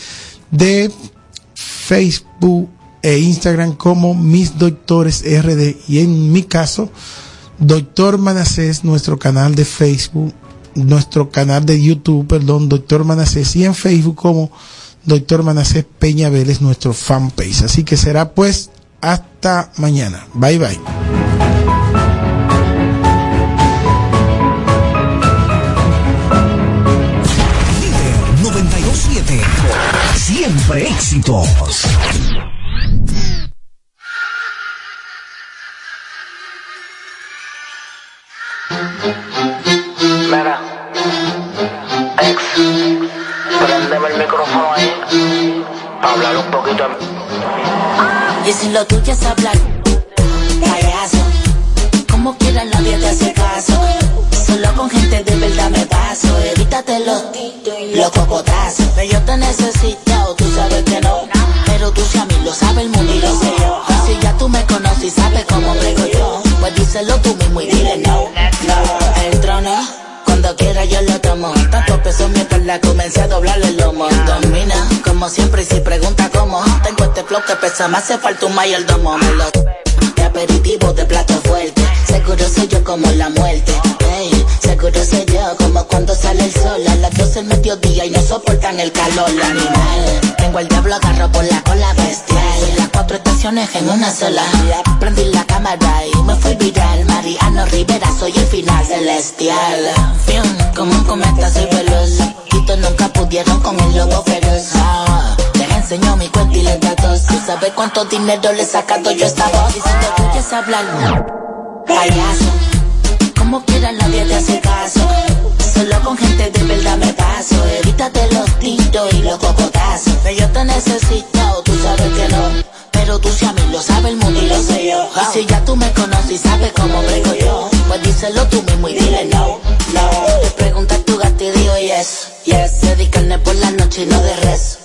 de 0.50 0.90
Facebook 1.52 2.70
e 3.02 3.18
Instagram 3.18 3.74
como 3.76 4.14
Mis 4.14 4.58
Doctores 4.58 5.22
RD 5.22 5.76
y 5.88 6.00
en 6.00 6.32
mi 6.32 6.42
caso, 6.42 6.90
Doctor 7.58 8.18
Manacés, 8.18 8.84
nuestro 8.84 9.18
canal 9.18 9.54
de 9.54 9.64
Facebook, 9.64 10.32
nuestro 10.74 11.30
canal 11.30 11.64
de 11.64 11.82
YouTube, 11.82 12.26
perdón, 12.26 12.68
Doctor 12.68 13.04
Manacés 13.04 13.56
y 13.56 13.64
en 13.64 13.74
Facebook 13.74 14.16
como 14.16 14.50
Doctor 15.04 15.42
Manacés 15.42 15.84
Peña 15.98 16.28
Vélez, 16.28 16.60
nuestro 16.60 16.92
fanpage. 16.92 17.62
Así 17.62 17.84
que 17.84 17.96
será 17.96 18.34
pues 18.34 18.70
hasta 19.00 19.70
mañana. 19.76 20.26
Bye 20.34 20.58
bye. 20.58 20.80
Líder 27.80 28.42
927. 28.42 29.40
Siempre 30.16 30.88
éxitos. 30.88 31.48
Y 48.44 48.52
si 48.52 48.70
lo 48.70 48.84
tuyo 48.86 49.12
es 49.12 49.24
hablar, 49.24 49.56
payaso. 50.60 51.18
Como 52.10 52.36
quiera 52.38 52.64
nadie 52.64 52.98
te 52.98 53.06
hace 53.06 53.32
caso. 53.32 53.80
Solo 54.46 54.72
con 54.74 54.90
gente 54.90 55.22
de 55.22 55.36
verdad 55.36 55.70
me 55.70 55.86
paso. 55.86 56.26
Evítate 56.56 56.98
los 57.06 57.22
los 57.94 58.10
cocotazos. 58.10 58.86
Que 58.96 59.08
yo 59.08 59.20
te 59.22 59.36
necesito, 59.36 60.34
tú 60.36 60.44
sabes 60.56 60.82
que 60.82 61.00
no. 61.02 61.28
Pero 61.66 61.92
tú 61.92 62.00
si 62.00 62.18
a 62.18 62.24
mí 62.24 62.34
lo 62.44 62.52
sabe 62.52 62.82
el 62.82 62.88
mundo 62.88 63.14
y 63.14 63.20
lo 63.20 63.32
sé 63.38 63.52
yo. 63.60 63.82
Si 64.04 64.18
ya 64.20 64.36
tú 64.36 64.48
me 64.48 64.64
conoces 64.66 65.04
y 65.04 65.10
sabes 65.10 65.44
cómo 65.48 65.72
brego 65.72 66.06
yo, 66.12 66.42
pues 66.58 66.74
díselo 66.74 67.16
tú 67.20 67.32
mismo 67.36 67.60
y 67.60 67.66
dile 67.66 67.98
no. 67.98 68.28
no. 68.66 69.22
El 69.24 69.40
trono, 69.40 69.70
cuando 70.24 70.56
quiera 70.56 70.84
yo 70.84 71.00
lo 71.02 71.20
tomo. 71.20 71.54
Tanto 71.70 72.02
peso 72.02 72.28
mi 72.28 72.40
espalda, 72.40 72.80
comencé 72.80 73.22
a 73.22 73.28
doblarle 73.28 73.68
el 73.68 73.76
lomo. 73.76 74.08
Como 75.16 75.30
siempre, 75.30 75.62
y 75.62 75.64
si 75.64 75.80
pregunta 75.80 76.30
cómo. 76.30 76.62
Tengo 76.82 77.04
este 77.04 77.24
flow 77.24 77.40
que 77.46 77.56
pesa, 77.56 77.88
me 77.88 77.96
hace 77.96 78.18
falta 78.18 78.44
un 78.44 78.54
mayordomo. 78.54 79.16
Me 79.16 79.32
lo 79.32 79.46
de 80.16 80.24
aperitivo, 80.24 80.92
de 80.92 81.04
plato 81.04 81.34
fuerte. 81.44 81.82
Seguro 82.06 82.44
soy 82.48 82.66
yo 82.68 82.82
como 82.82 83.10
la 83.12 83.28
muerte. 83.30 83.72
Ey, 84.18 84.44
seguro 84.60 85.04
soy 85.04 85.24
yo 85.26 85.56
como 85.58 85.84
cuando 85.84 86.14
sale 86.14 86.44
el 86.44 86.52
sol 86.52 86.82
a 86.88 86.94
las 86.96 87.14
12 87.16 87.34
del 87.34 87.44
mediodía 87.46 88.04
y 88.04 88.10
no 88.10 88.20
soportan 88.20 88.80
el 88.80 88.90
calor. 88.92 89.28
Animal, 89.28 90.34
tengo 90.38 90.58
el 90.58 90.68
diablo 90.68 90.94
agarro 90.94 91.30
por 91.30 91.44
la 91.44 91.62
cola 91.62 91.92
bestial. 91.94 92.76
Las 92.78 92.88
cuatro 92.88 93.16
estaciones 93.16 93.74
en 93.74 93.88
una 93.88 94.10
sola. 94.12 94.42
Prendí 95.00 95.24
la 95.26 95.44
cámara 95.44 96.02
y 96.12 96.22
me 96.22 96.34
fui 96.36 96.54
viral. 96.56 97.04
Mariano 97.04 97.66
Rivera, 97.66 98.08
soy 98.18 98.32
el 98.36 98.46
final 98.46 98.84
celestial. 98.84 99.80
Fium, 100.26 100.74
como 100.74 100.92
un 100.92 101.04
cometa 101.04 101.50
soy 101.50 101.66
veloz. 101.66 102.18
Quito 102.50 102.76
nunca 102.76 103.08
pudieron 103.12 103.60
con 103.60 103.78
el 103.78 103.96
lobo 103.96 104.22
feroz. 104.24 104.70
Ah, 104.74 105.35
les 105.86 105.92
enseño 105.92 106.16
mi 106.16 106.28
cuenta 106.28 106.56
y 106.58 106.62
les 106.62 106.80
datos. 106.80 107.22
¿Y 107.30 107.46
sabe 107.46 107.72
cuánto 107.74 108.04
dinero 108.06 108.52
le 108.52 108.62
he 108.62 108.66
sacado 108.66 109.10
yo 109.12 109.24
esta 109.24 109.48
voz? 109.48 109.76
Y 109.76 109.80
si 109.80 109.88
te 110.16 110.22
oyes 110.22 110.52
hablar, 110.52 111.26
payaso. 111.86 112.44
Como 113.38 113.64
quiera 113.64 113.92
nadie 113.92 114.24
te 114.24 114.34
hace 114.34 114.60
caso. 114.60 115.00
Solo 115.74 116.00
con 116.02 116.16
gente 116.18 116.50
de 116.50 116.64
verdad 116.64 116.96
me 116.96 117.12
paso. 117.12 117.56
Evítate 117.82 118.32
los 118.32 118.50
tintos 118.58 119.12
y 119.14 119.22
los 119.22 119.38
cocotazos. 119.38 120.14
Que 120.24 120.36
yo 120.36 120.48
te 120.50 120.64
necesito, 120.64 121.62
tú 121.64 121.72
sabes 121.82 122.12
que 122.14 122.28
no. 122.34 122.64
Pero 122.90 123.18
tú 123.20 123.28
si 123.28 123.46
a 123.46 123.52
mí 123.52 123.62
lo 123.70 123.80
sabe 123.80 124.08
el 124.08 124.16
mundo 124.16 124.40
y 124.42 124.46
lo 124.46 124.60
sé 124.60 124.88
yo. 124.90 125.08
Y 125.22 125.32
si 125.32 125.46
ya 125.46 125.64
tú 125.64 125.76
me 125.76 125.92
conoces 125.92 126.32
y 126.32 126.38
sabes 126.38 126.72
cómo 126.72 127.00
brego 127.02 127.34
yo, 127.34 127.70
pues 127.86 128.02
díselo 128.02 128.44
tú 128.48 128.60
mismo 128.62 128.88
y 128.88 128.94
dile 128.94 129.26
no, 129.26 129.60
no. 129.94 130.10
Te 130.42 130.50
preguntas 130.56 131.04
tu 131.04 131.16
gato 131.16 131.44
y 131.44 131.50
digo 131.50 131.76
yes, 131.78 132.28
yes. 132.44 132.80
Dedicarme 132.80 133.38
por 133.38 133.54
la 133.56 133.70
noche 133.70 134.02
y 134.02 134.06
no 134.06 134.20
de 134.20 134.36
res, 134.36 134.78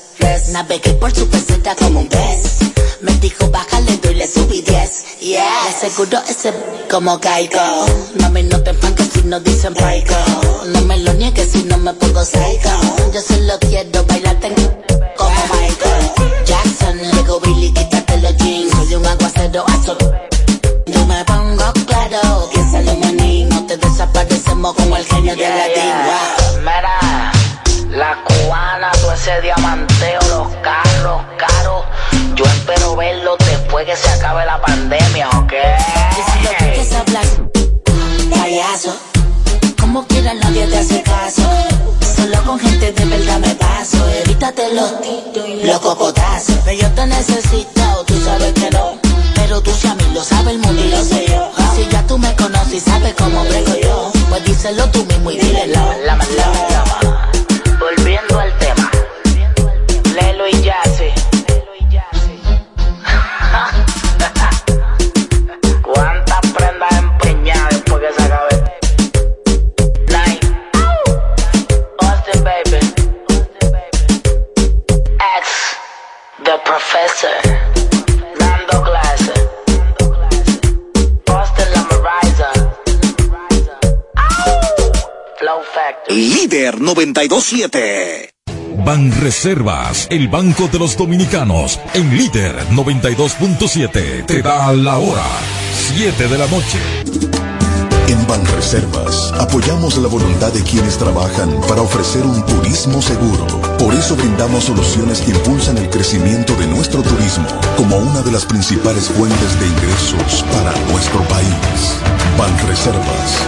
Navegué 0.51 0.93
por 0.95 1.15
su 1.15 1.27
peseta 1.29 1.75
como 1.75 2.01
un 2.01 2.07
pez. 2.07 2.57
Me 3.01 3.13
dijo 3.13 3.49
bájale 3.49 3.99
y 4.03 4.13
le 4.13 4.27
subí 4.27 4.61
10, 4.61 5.19
yeah. 5.21 5.43
Le 5.63 5.69
aseguro 5.69 6.19
ese 6.27 6.53
como 6.89 7.19
caigo. 7.19 7.57
Mami 8.19 8.43
no 8.43 8.61
te 8.61 8.71
enfanques 8.71 9.09
si 9.13 9.23
no 9.23 9.39
dicen 9.39 9.73
paico. 9.73 10.13
No 10.67 10.81
me 10.81 10.97
lo 10.97 11.13
niegues 11.13 11.49
si 11.51 11.63
no 11.63 11.77
me 11.77 11.93
pongo 11.93 12.23
psycho. 12.25 12.69
Yo 13.13 13.21
solo 13.21 13.53
quiero 13.61 14.03
bailarte 14.05 14.53
como 15.15 15.41
Michael 15.53 16.11
Jackson. 16.45 16.97
Digo 17.13 17.39
Billy, 17.39 17.73
quítate 17.73 18.17
los 18.17 18.35
jeans. 18.37 18.71
Soy 18.75 18.95
un 18.95 19.05
aguacero 19.05 19.63
azul. 19.69 19.97
Yo 20.87 21.05
me 21.05 21.23
pongo 21.25 21.71
claro. 21.87 22.49
Piénsalo, 22.53 22.95
manín. 22.97 23.49
No 23.49 23.65
te 23.65 23.77
desaparecemos 23.77 24.75
como 24.75 24.97
el 24.97 25.05
genio 25.05 25.35
de 25.35 25.47
la 25.47 25.67
Wow. 26.05 26.59
Mira, 26.59 27.31
la 27.89 28.23
cubana, 28.23 28.91
todo 29.01 29.13
ese 29.13 29.41
diamanteo, 29.41 29.90
acabe 34.21 34.45
la 34.45 34.61
pandemia. 34.61 35.29
Y 35.31 35.35
lo 35.35 35.47
que 35.47 36.55
quieres 36.57 36.93
hablar, 36.93 37.25
payaso. 38.29 38.95
Como 39.79 40.05
quiera 40.05 40.33
nadie 40.35 40.67
te 40.67 40.77
hace 40.77 41.01
caso. 41.01 41.41
Solo 42.15 42.43
con 42.43 42.59
gente 42.59 42.91
de 42.91 43.05
verdad 43.05 43.39
me 43.39 43.55
paso. 43.55 43.97
Evítate 44.23 44.73
los 44.73 44.91
los 45.63 45.79
cocotazos. 45.79 46.55
Yo 46.79 46.87
te 46.91 47.05
necesito, 47.07 48.03
tú 48.05 48.13
sabes 48.23 48.53
que 48.53 48.69
no. 48.69 48.99
Pero 49.35 49.61
tú 49.61 49.71
si 49.71 49.87
a 49.87 49.95
mí 49.95 50.03
lo 50.13 50.23
sabe 50.23 50.51
el 50.51 50.59
mundo 50.59 50.83
y 50.83 50.89
lo 50.89 51.03
sé 51.03 51.25
yo. 51.27 51.51
Y 51.57 51.75
si 51.75 51.89
ya 51.89 52.05
tú 52.05 52.17
me 52.17 52.35
conoces 52.35 52.73
y 52.73 52.79
sabes 52.79 53.15
cómo 53.15 53.43
brego 53.45 53.75
yo, 53.81 54.11
pues 54.29 54.43
díselo 54.45 54.87
tú 54.91 55.03
mismo 55.05 55.31
y 55.31 55.37
dile 55.39 55.67
no. 55.67 55.93
Lama, 56.05 56.25
lama, 56.37 57.00
Líder 86.51 86.81
927. 86.81 88.29
Ban 88.85 89.09
Reservas, 89.21 90.07
el 90.09 90.27
banco 90.27 90.67
de 90.67 90.79
los 90.79 90.97
dominicanos, 90.97 91.79
en 91.93 92.17
líder 92.17 92.53
92.7, 92.71 94.25
te 94.25 94.41
da 94.41 94.73
la 94.73 94.97
hora, 94.97 95.23
7 95.95 96.27
de 96.27 96.37
la 96.37 96.47
noche. 96.47 97.30
En 98.21 98.27
Banreservas 98.27 99.33
apoyamos 99.39 99.97
la 99.97 100.07
voluntad 100.07 100.53
de 100.53 100.61
quienes 100.61 100.97
trabajan 100.97 101.59
para 101.67 101.81
ofrecer 101.81 102.23
un 102.23 102.45
turismo 102.45 103.01
seguro. 103.01 103.47
Por 103.79 103.95
eso 103.95 104.15
brindamos 104.15 104.65
soluciones 104.65 105.21
que 105.21 105.31
impulsan 105.31 105.77
el 105.79 105.89
crecimiento 105.89 106.53
de 106.55 106.67
nuestro 106.67 107.01
turismo 107.01 107.47
como 107.77 107.97
una 107.97 108.21
de 108.21 108.31
las 108.31 108.45
principales 108.45 109.09
fuentes 109.09 109.59
de 109.59 109.67
ingresos 109.67 110.43
para 110.51 110.71
nuestro 110.91 111.21
país. 111.29 111.97
Banreservas, 112.37 113.39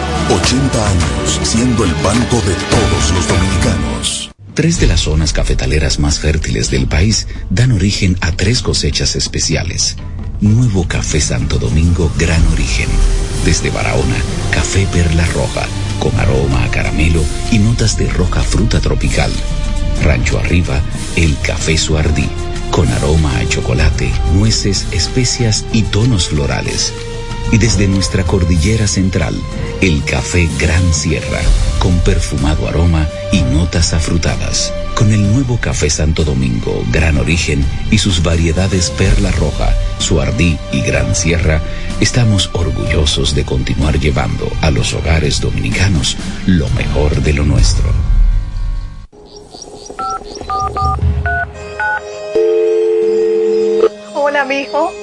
80 0.42 0.90
años 0.90 1.40
siendo 1.44 1.84
el 1.84 1.94
banco 1.96 2.38
de 2.38 2.56
todos 2.56 3.12
los 3.14 3.28
dominicanos. 3.28 4.32
Tres 4.56 4.80
de 4.80 4.88
las 4.88 5.02
zonas 5.02 5.34
cafetaleras 5.34 6.00
más 6.00 6.20
fértiles 6.20 6.72
del 6.72 6.88
país 6.88 7.28
dan 7.50 7.72
origen 7.72 8.18
a 8.22 8.32
tres 8.32 8.62
cosechas 8.62 9.16
especiales. 9.16 9.98
Nuevo 10.44 10.86
Café 10.86 11.22
Santo 11.22 11.58
Domingo 11.58 12.12
Gran 12.18 12.46
Origen. 12.52 12.90
Desde 13.46 13.70
Barahona, 13.70 14.18
café 14.52 14.86
perla 14.92 15.26
roja, 15.28 15.66
con 16.00 16.14
aroma 16.20 16.66
a 16.66 16.70
caramelo 16.70 17.24
y 17.50 17.60
notas 17.60 17.98
de 17.98 18.10
roja 18.10 18.42
fruta 18.42 18.82
tropical. 18.82 19.32
Rancho 20.04 20.38
Arriba, 20.38 20.82
el 21.16 21.38
café 21.40 21.78
Suardí, 21.78 22.28
con 22.72 22.90
aroma 22.90 23.38
a 23.38 23.48
chocolate, 23.48 24.12
nueces, 24.34 24.86
especias 24.92 25.66
y 25.72 25.84
tonos 25.84 26.28
florales. 26.28 26.92
Y 27.52 27.58
desde 27.58 27.88
nuestra 27.88 28.24
cordillera 28.24 28.88
central, 28.88 29.36
el 29.82 30.04
café 30.04 30.50
Gran 30.60 30.94
Sierra, 30.94 31.40
con 31.80 32.00
perfumado 32.00 32.68
aroma 32.68 33.08
y 33.32 33.42
notas 33.42 33.94
afrutadas. 33.94 34.74
Con 34.96 35.12
el 35.12 35.32
nuevo 35.32 35.60
café 35.60 35.90
Santo 35.90 36.24
Domingo, 36.24 36.84
Gran 36.92 37.18
Origen 37.18 37.66
y 37.92 37.98
sus 37.98 38.24
variedades 38.24 38.92
Perla 38.92 39.32
Roja, 39.32 39.76
Suardí 40.00 40.58
y 40.72 40.82
Gran 40.82 41.16
Sierra, 41.16 41.62
estamos 42.00 42.50
orgullosos 42.54 43.36
de 43.36 43.44
continuar 43.44 44.00
llevando 44.00 44.52
a 44.62 44.72
los 44.72 44.94
hogares 44.94 45.42
dominicanos 45.42 46.18
lo 46.46 46.70
mejor 46.70 47.22
de 47.22 47.34
lo 47.34 47.44
nuestro. 47.44 47.92
Hola, 54.16 54.46
mijo. 54.46 55.03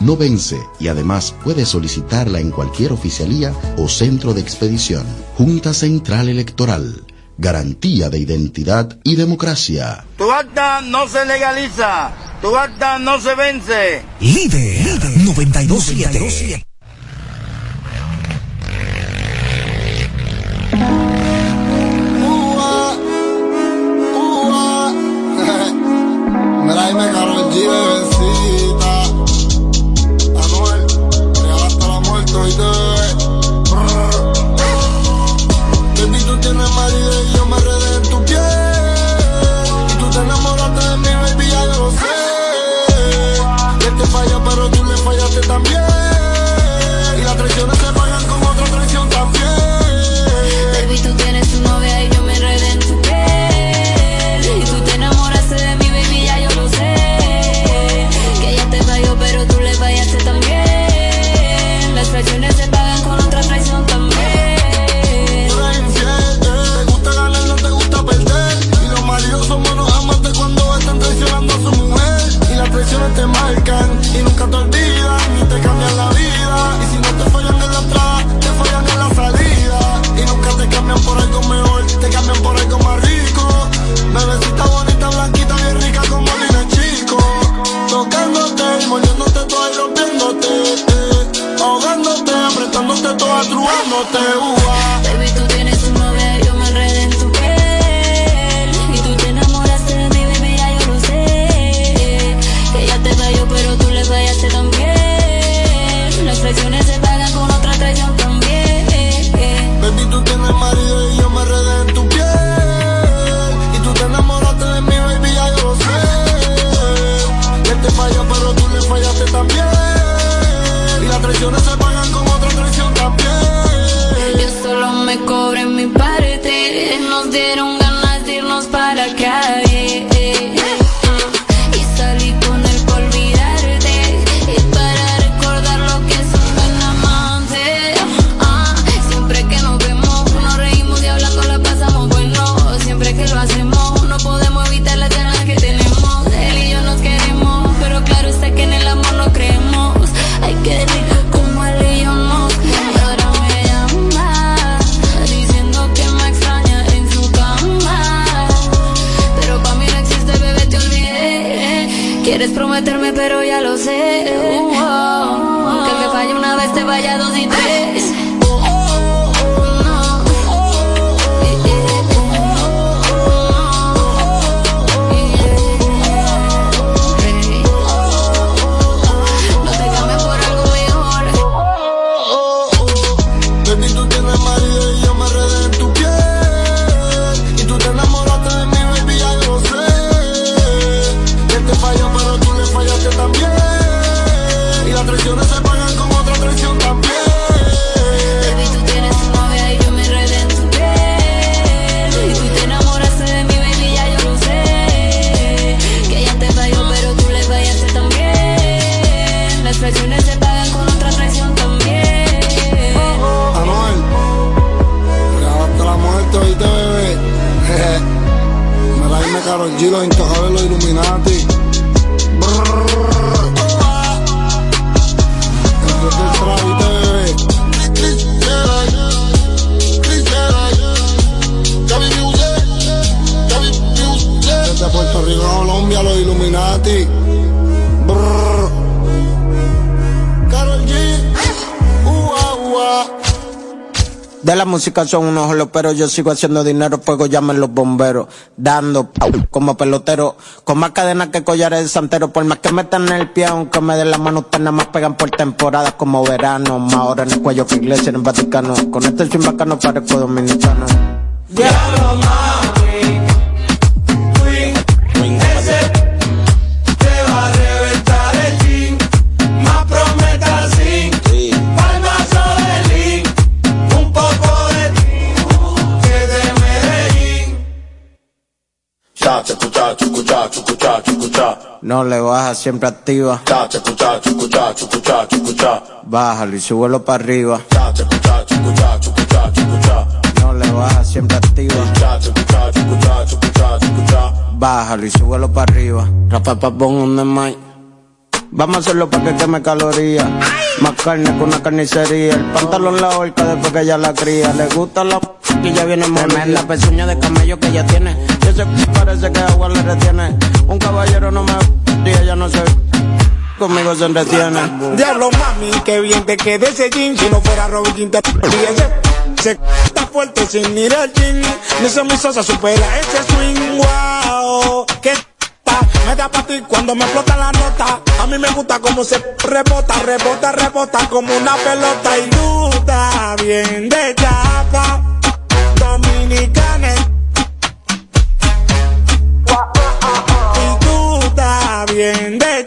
no 0.00 0.16
vence 0.16 0.58
y 0.78 0.88
además 0.88 1.34
puede 1.42 1.66
solicitarla 1.66 2.40
en 2.40 2.50
cualquier 2.50 2.92
oficialía 2.92 3.52
o 3.76 3.88
centro 3.88 4.34
de 4.34 4.40
expedición. 4.40 5.04
Junta 5.36 5.74
Central 5.74 6.28
Electoral. 6.28 7.04
Garantía 7.36 8.10
de 8.10 8.18
identidad 8.18 8.98
y 9.04 9.16
democracia. 9.16 10.04
Tu 10.16 10.30
acta 10.30 10.80
no 10.80 11.06
se 11.08 11.24
legaliza. 11.24 12.12
Tu 12.42 12.56
acta 12.56 12.98
no 12.98 13.20
se 13.20 13.34
vence. 13.34 14.02
Líder, 14.20 14.84
Líder 14.84 15.18
927. 15.18 16.64
92 26.68 28.08
Me 28.08 28.17
soy 32.38 32.52
de. 32.52 32.64
Ah. 33.72 34.32
Baby, 35.96 36.18
tú 36.26 36.36
tienes 36.40 36.70
marido 36.70 37.27
te 73.14 73.26
marcan 73.26 74.00
y 74.14 74.18
nunca 74.22 74.46
te 74.46 74.56
olvidan 74.56 75.38
y 75.40 75.44
te 75.44 75.60
cambian 75.60 75.96
la 75.96 76.08
vida. 76.10 76.78
Y 76.82 76.86
si 76.90 76.98
no 76.98 77.24
te 77.24 77.30
fallan 77.30 77.54
en 77.54 77.72
la 77.72 77.78
entrada, 77.78 78.24
te 78.40 78.48
fallan 78.58 78.88
en 78.88 78.98
la 78.98 79.14
salida. 79.14 80.02
Y 80.16 80.26
nunca 80.26 80.50
te 80.56 80.68
cambian 80.68 81.00
por 81.02 81.18
algo 81.18 81.40
mejor, 81.42 81.86
te 81.86 82.08
cambian 82.08 82.42
por 82.42 82.56
algo 82.58 82.78
más 82.78 83.00
rico. 83.02 83.68
Bebecita 84.14 84.64
bonita, 84.66 85.08
blanquita, 85.10 85.54
bien 85.56 85.80
rica 85.80 86.02
como 86.08 86.26
Lina 86.26 86.68
Chico. 86.68 87.18
Tocándote, 87.88 88.86
mordiéndote 88.88 89.40
toda 89.44 89.70
y 89.70 89.76
rompiéndote. 89.76 90.48
Eh, 90.48 91.62
ahogándote, 91.62 92.32
apretándote 92.32 93.14
toda, 93.14 93.40
truándote. 93.42 94.18
Uh, 94.40 94.77
De 244.48 244.56
la 244.56 244.64
música 244.64 245.06
son 245.06 245.26
unos 245.26 245.46
jolos, 245.46 245.68
pero 245.70 245.92
yo 245.92 246.08
sigo 246.08 246.30
haciendo 246.30 246.64
dinero, 246.64 246.98
fuego 247.04 247.26
llaman 247.26 247.60
los 247.60 247.70
bomberos, 247.70 248.28
dando 248.56 249.10
como 249.50 249.76
pelotero, 249.76 250.38
con 250.64 250.78
más 250.78 250.92
cadenas 250.92 251.28
que 251.28 251.44
collares 251.44 251.82
de 251.82 251.88
santero, 251.90 252.32
por 252.32 252.46
más 252.46 252.56
que 252.60 252.72
metan 252.72 253.06
el 253.12 253.28
pie, 253.28 253.44
aunque 253.44 253.82
me 253.82 253.94
den 253.94 254.10
la 254.10 254.16
mano, 254.16 254.38
ustedes 254.38 254.60
nada 254.60 254.72
más 254.74 254.86
pegan 254.86 255.18
por 255.18 255.30
temporadas 255.30 255.92
como 255.98 256.24
verano, 256.24 256.78
más 256.78 256.94
ahora 256.94 257.24
en 257.24 257.32
el 257.32 257.42
cuello 257.42 257.66
que 257.66 257.74
iglesia 257.74 258.08
en 258.08 258.14
el 258.16 258.22
Vaticano, 258.22 258.74
con 258.90 259.04
este 259.04 259.26
swing 259.26 259.44
bacano 259.44 259.78
parezco 259.78 260.18
dominicano. 260.18 260.86
Cha, 279.28 279.42
chucucha, 279.44 279.94
chucucha, 279.94 280.48
chucucha, 280.48 281.02
chucucha. 281.02 281.58
No 281.82 282.02
le 282.02 282.18
baja, 282.18 282.54
siempre 282.54 282.88
activa. 282.88 283.38
Cha, 283.44 283.68
chucucha, 283.68 284.18
chucucha, 284.22 284.74
chucucha, 284.74 285.28
chucucha. 285.28 285.82
Bájalo 286.04 286.56
y 286.56 286.60
súbelo 286.60 287.04
para 287.04 287.22
arriba. 287.22 287.60
Cha, 287.70 287.92
chucucha, 287.92 288.46
chucucha, 288.46 288.98
chucucha, 288.98 289.52
chucucha. 289.52 290.06
No 290.40 290.54
le 290.54 290.70
baja, 290.70 291.04
siempre 291.04 291.36
activa. 291.36 291.74
Cha, 292.00 292.18
chucucha, 292.18 292.72
chucucha, 292.72 293.26
chucucha, 293.26 293.78
chucucha. 293.78 294.32
Bájalo 294.54 295.04
y 295.04 295.10
súbelo 295.10 295.52
para 295.52 295.74
arriba. 295.74 296.08
Rafa 296.30 296.58
Papón, 296.58 296.96
on 296.96 297.16
the 297.16 297.24
mic. 297.24 297.58
Vamos 298.50 298.76
a 298.76 298.78
hacerlo 298.78 299.10
para 299.10 299.24
que 299.24 299.36
queme 299.36 299.60
calorías. 299.60 300.26
Más 300.80 300.94
carne 301.04 301.36
que 301.36 301.44
una 301.44 301.62
carnicería. 301.62 302.32
El 302.32 302.44
pantalón 302.52 302.98
la 302.98 303.10
horca 303.18 303.44
después 303.44 303.74
que 303.74 303.80
ella 303.82 303.98
la 303.98 304.14
cría. 304.14 304.54
Le 304.54 304.68
gusta 304.68 305.04
la 305.04 305.20
que 305.62 305.72
ya 305.72 305.84
viene 305.84 306.06
Tremenda 306.06 306.62
pezuña 306.62 307.06
de 307.06 307.18
camello 307.18 307.58
que 307.58 307.68
ella 307.68 307.86
tiene. 307.86 308.16
Y 308.44 308.48
ese 308.48 308.64
parece 308.94 309.32
que 309.32 309.40
agua 309.40 309.68
le 309.68 309.82
retiene. 309.82 310.36
Un 310.66 310.78
caballero 310.78 311.30
no 311.30 311.44
me 311.44 312.10
y 312.10 312.14
ella 312.14 312.36
no 312.36 312.48
se 312.48 312.62
conmigo 313.58 313.94
se 313.94 314.04
entretiene. 314.04 314.60
Diablo 314.96 315.30
mami, 315.32 315.70
qué 315.84 316.00
bien 316.00 316.24
te 316.24 316.36
queda 316.36 316.68
ese 316.68 316.90
jean. 316.90 317.16
Si 317.16 317.28
no 317.28 317.40
fuera 317.40 317.66
Robin 317.68 317.92
King 317.94 318.08
te 318.08 318.20
se 319.42 319.58
está 319.84 320.06
fuerte 320.06 320.46
sin 320.46 320.74
mirar 320.74 321.04
el 321.04 321.12
jean. 321.14 321.88
Sé 321.88 322.04
mi 322.04 322.16
sosa 322.16 322.42
supera 322.42 322.86
ese 323.00 323.22
swing. 323.32 323.78
Wow, 323.78 324.86
que 325.00 325.12
me 326.06 326.16
da 326.16 326.28
pa' 326.28 326.42
ti 326.42 326.62
cuando 326.66 326.94
me 326.94 327.04
explota 327.04 327.36
la 327.36 327.52
nota. 327.52 328.00
A 328.20 328.26
mí 328.26 328.38
me 328.38 328.48
gusta 328.50 328.78
cómo 328.80 329.04
se 329.04 329.18
rebota, 329.44 329.94
rebota, 330.04 330.52
rebota 330.52 331.08
como 331.08 331.36
una 331.36 331.54
pelota. 331.56 332.18
Y 332.18 332.76
estás 332.76 333.42
bien 333.44 333.88
de 333.88 334.14
chapa, 334.14 335.02
dominicana. 336.28 336.94
Y 340.54 340.84
tú 340.84 341.18
estás 341.22 341.94
bien 341.94 342.38
de 342.38 342.64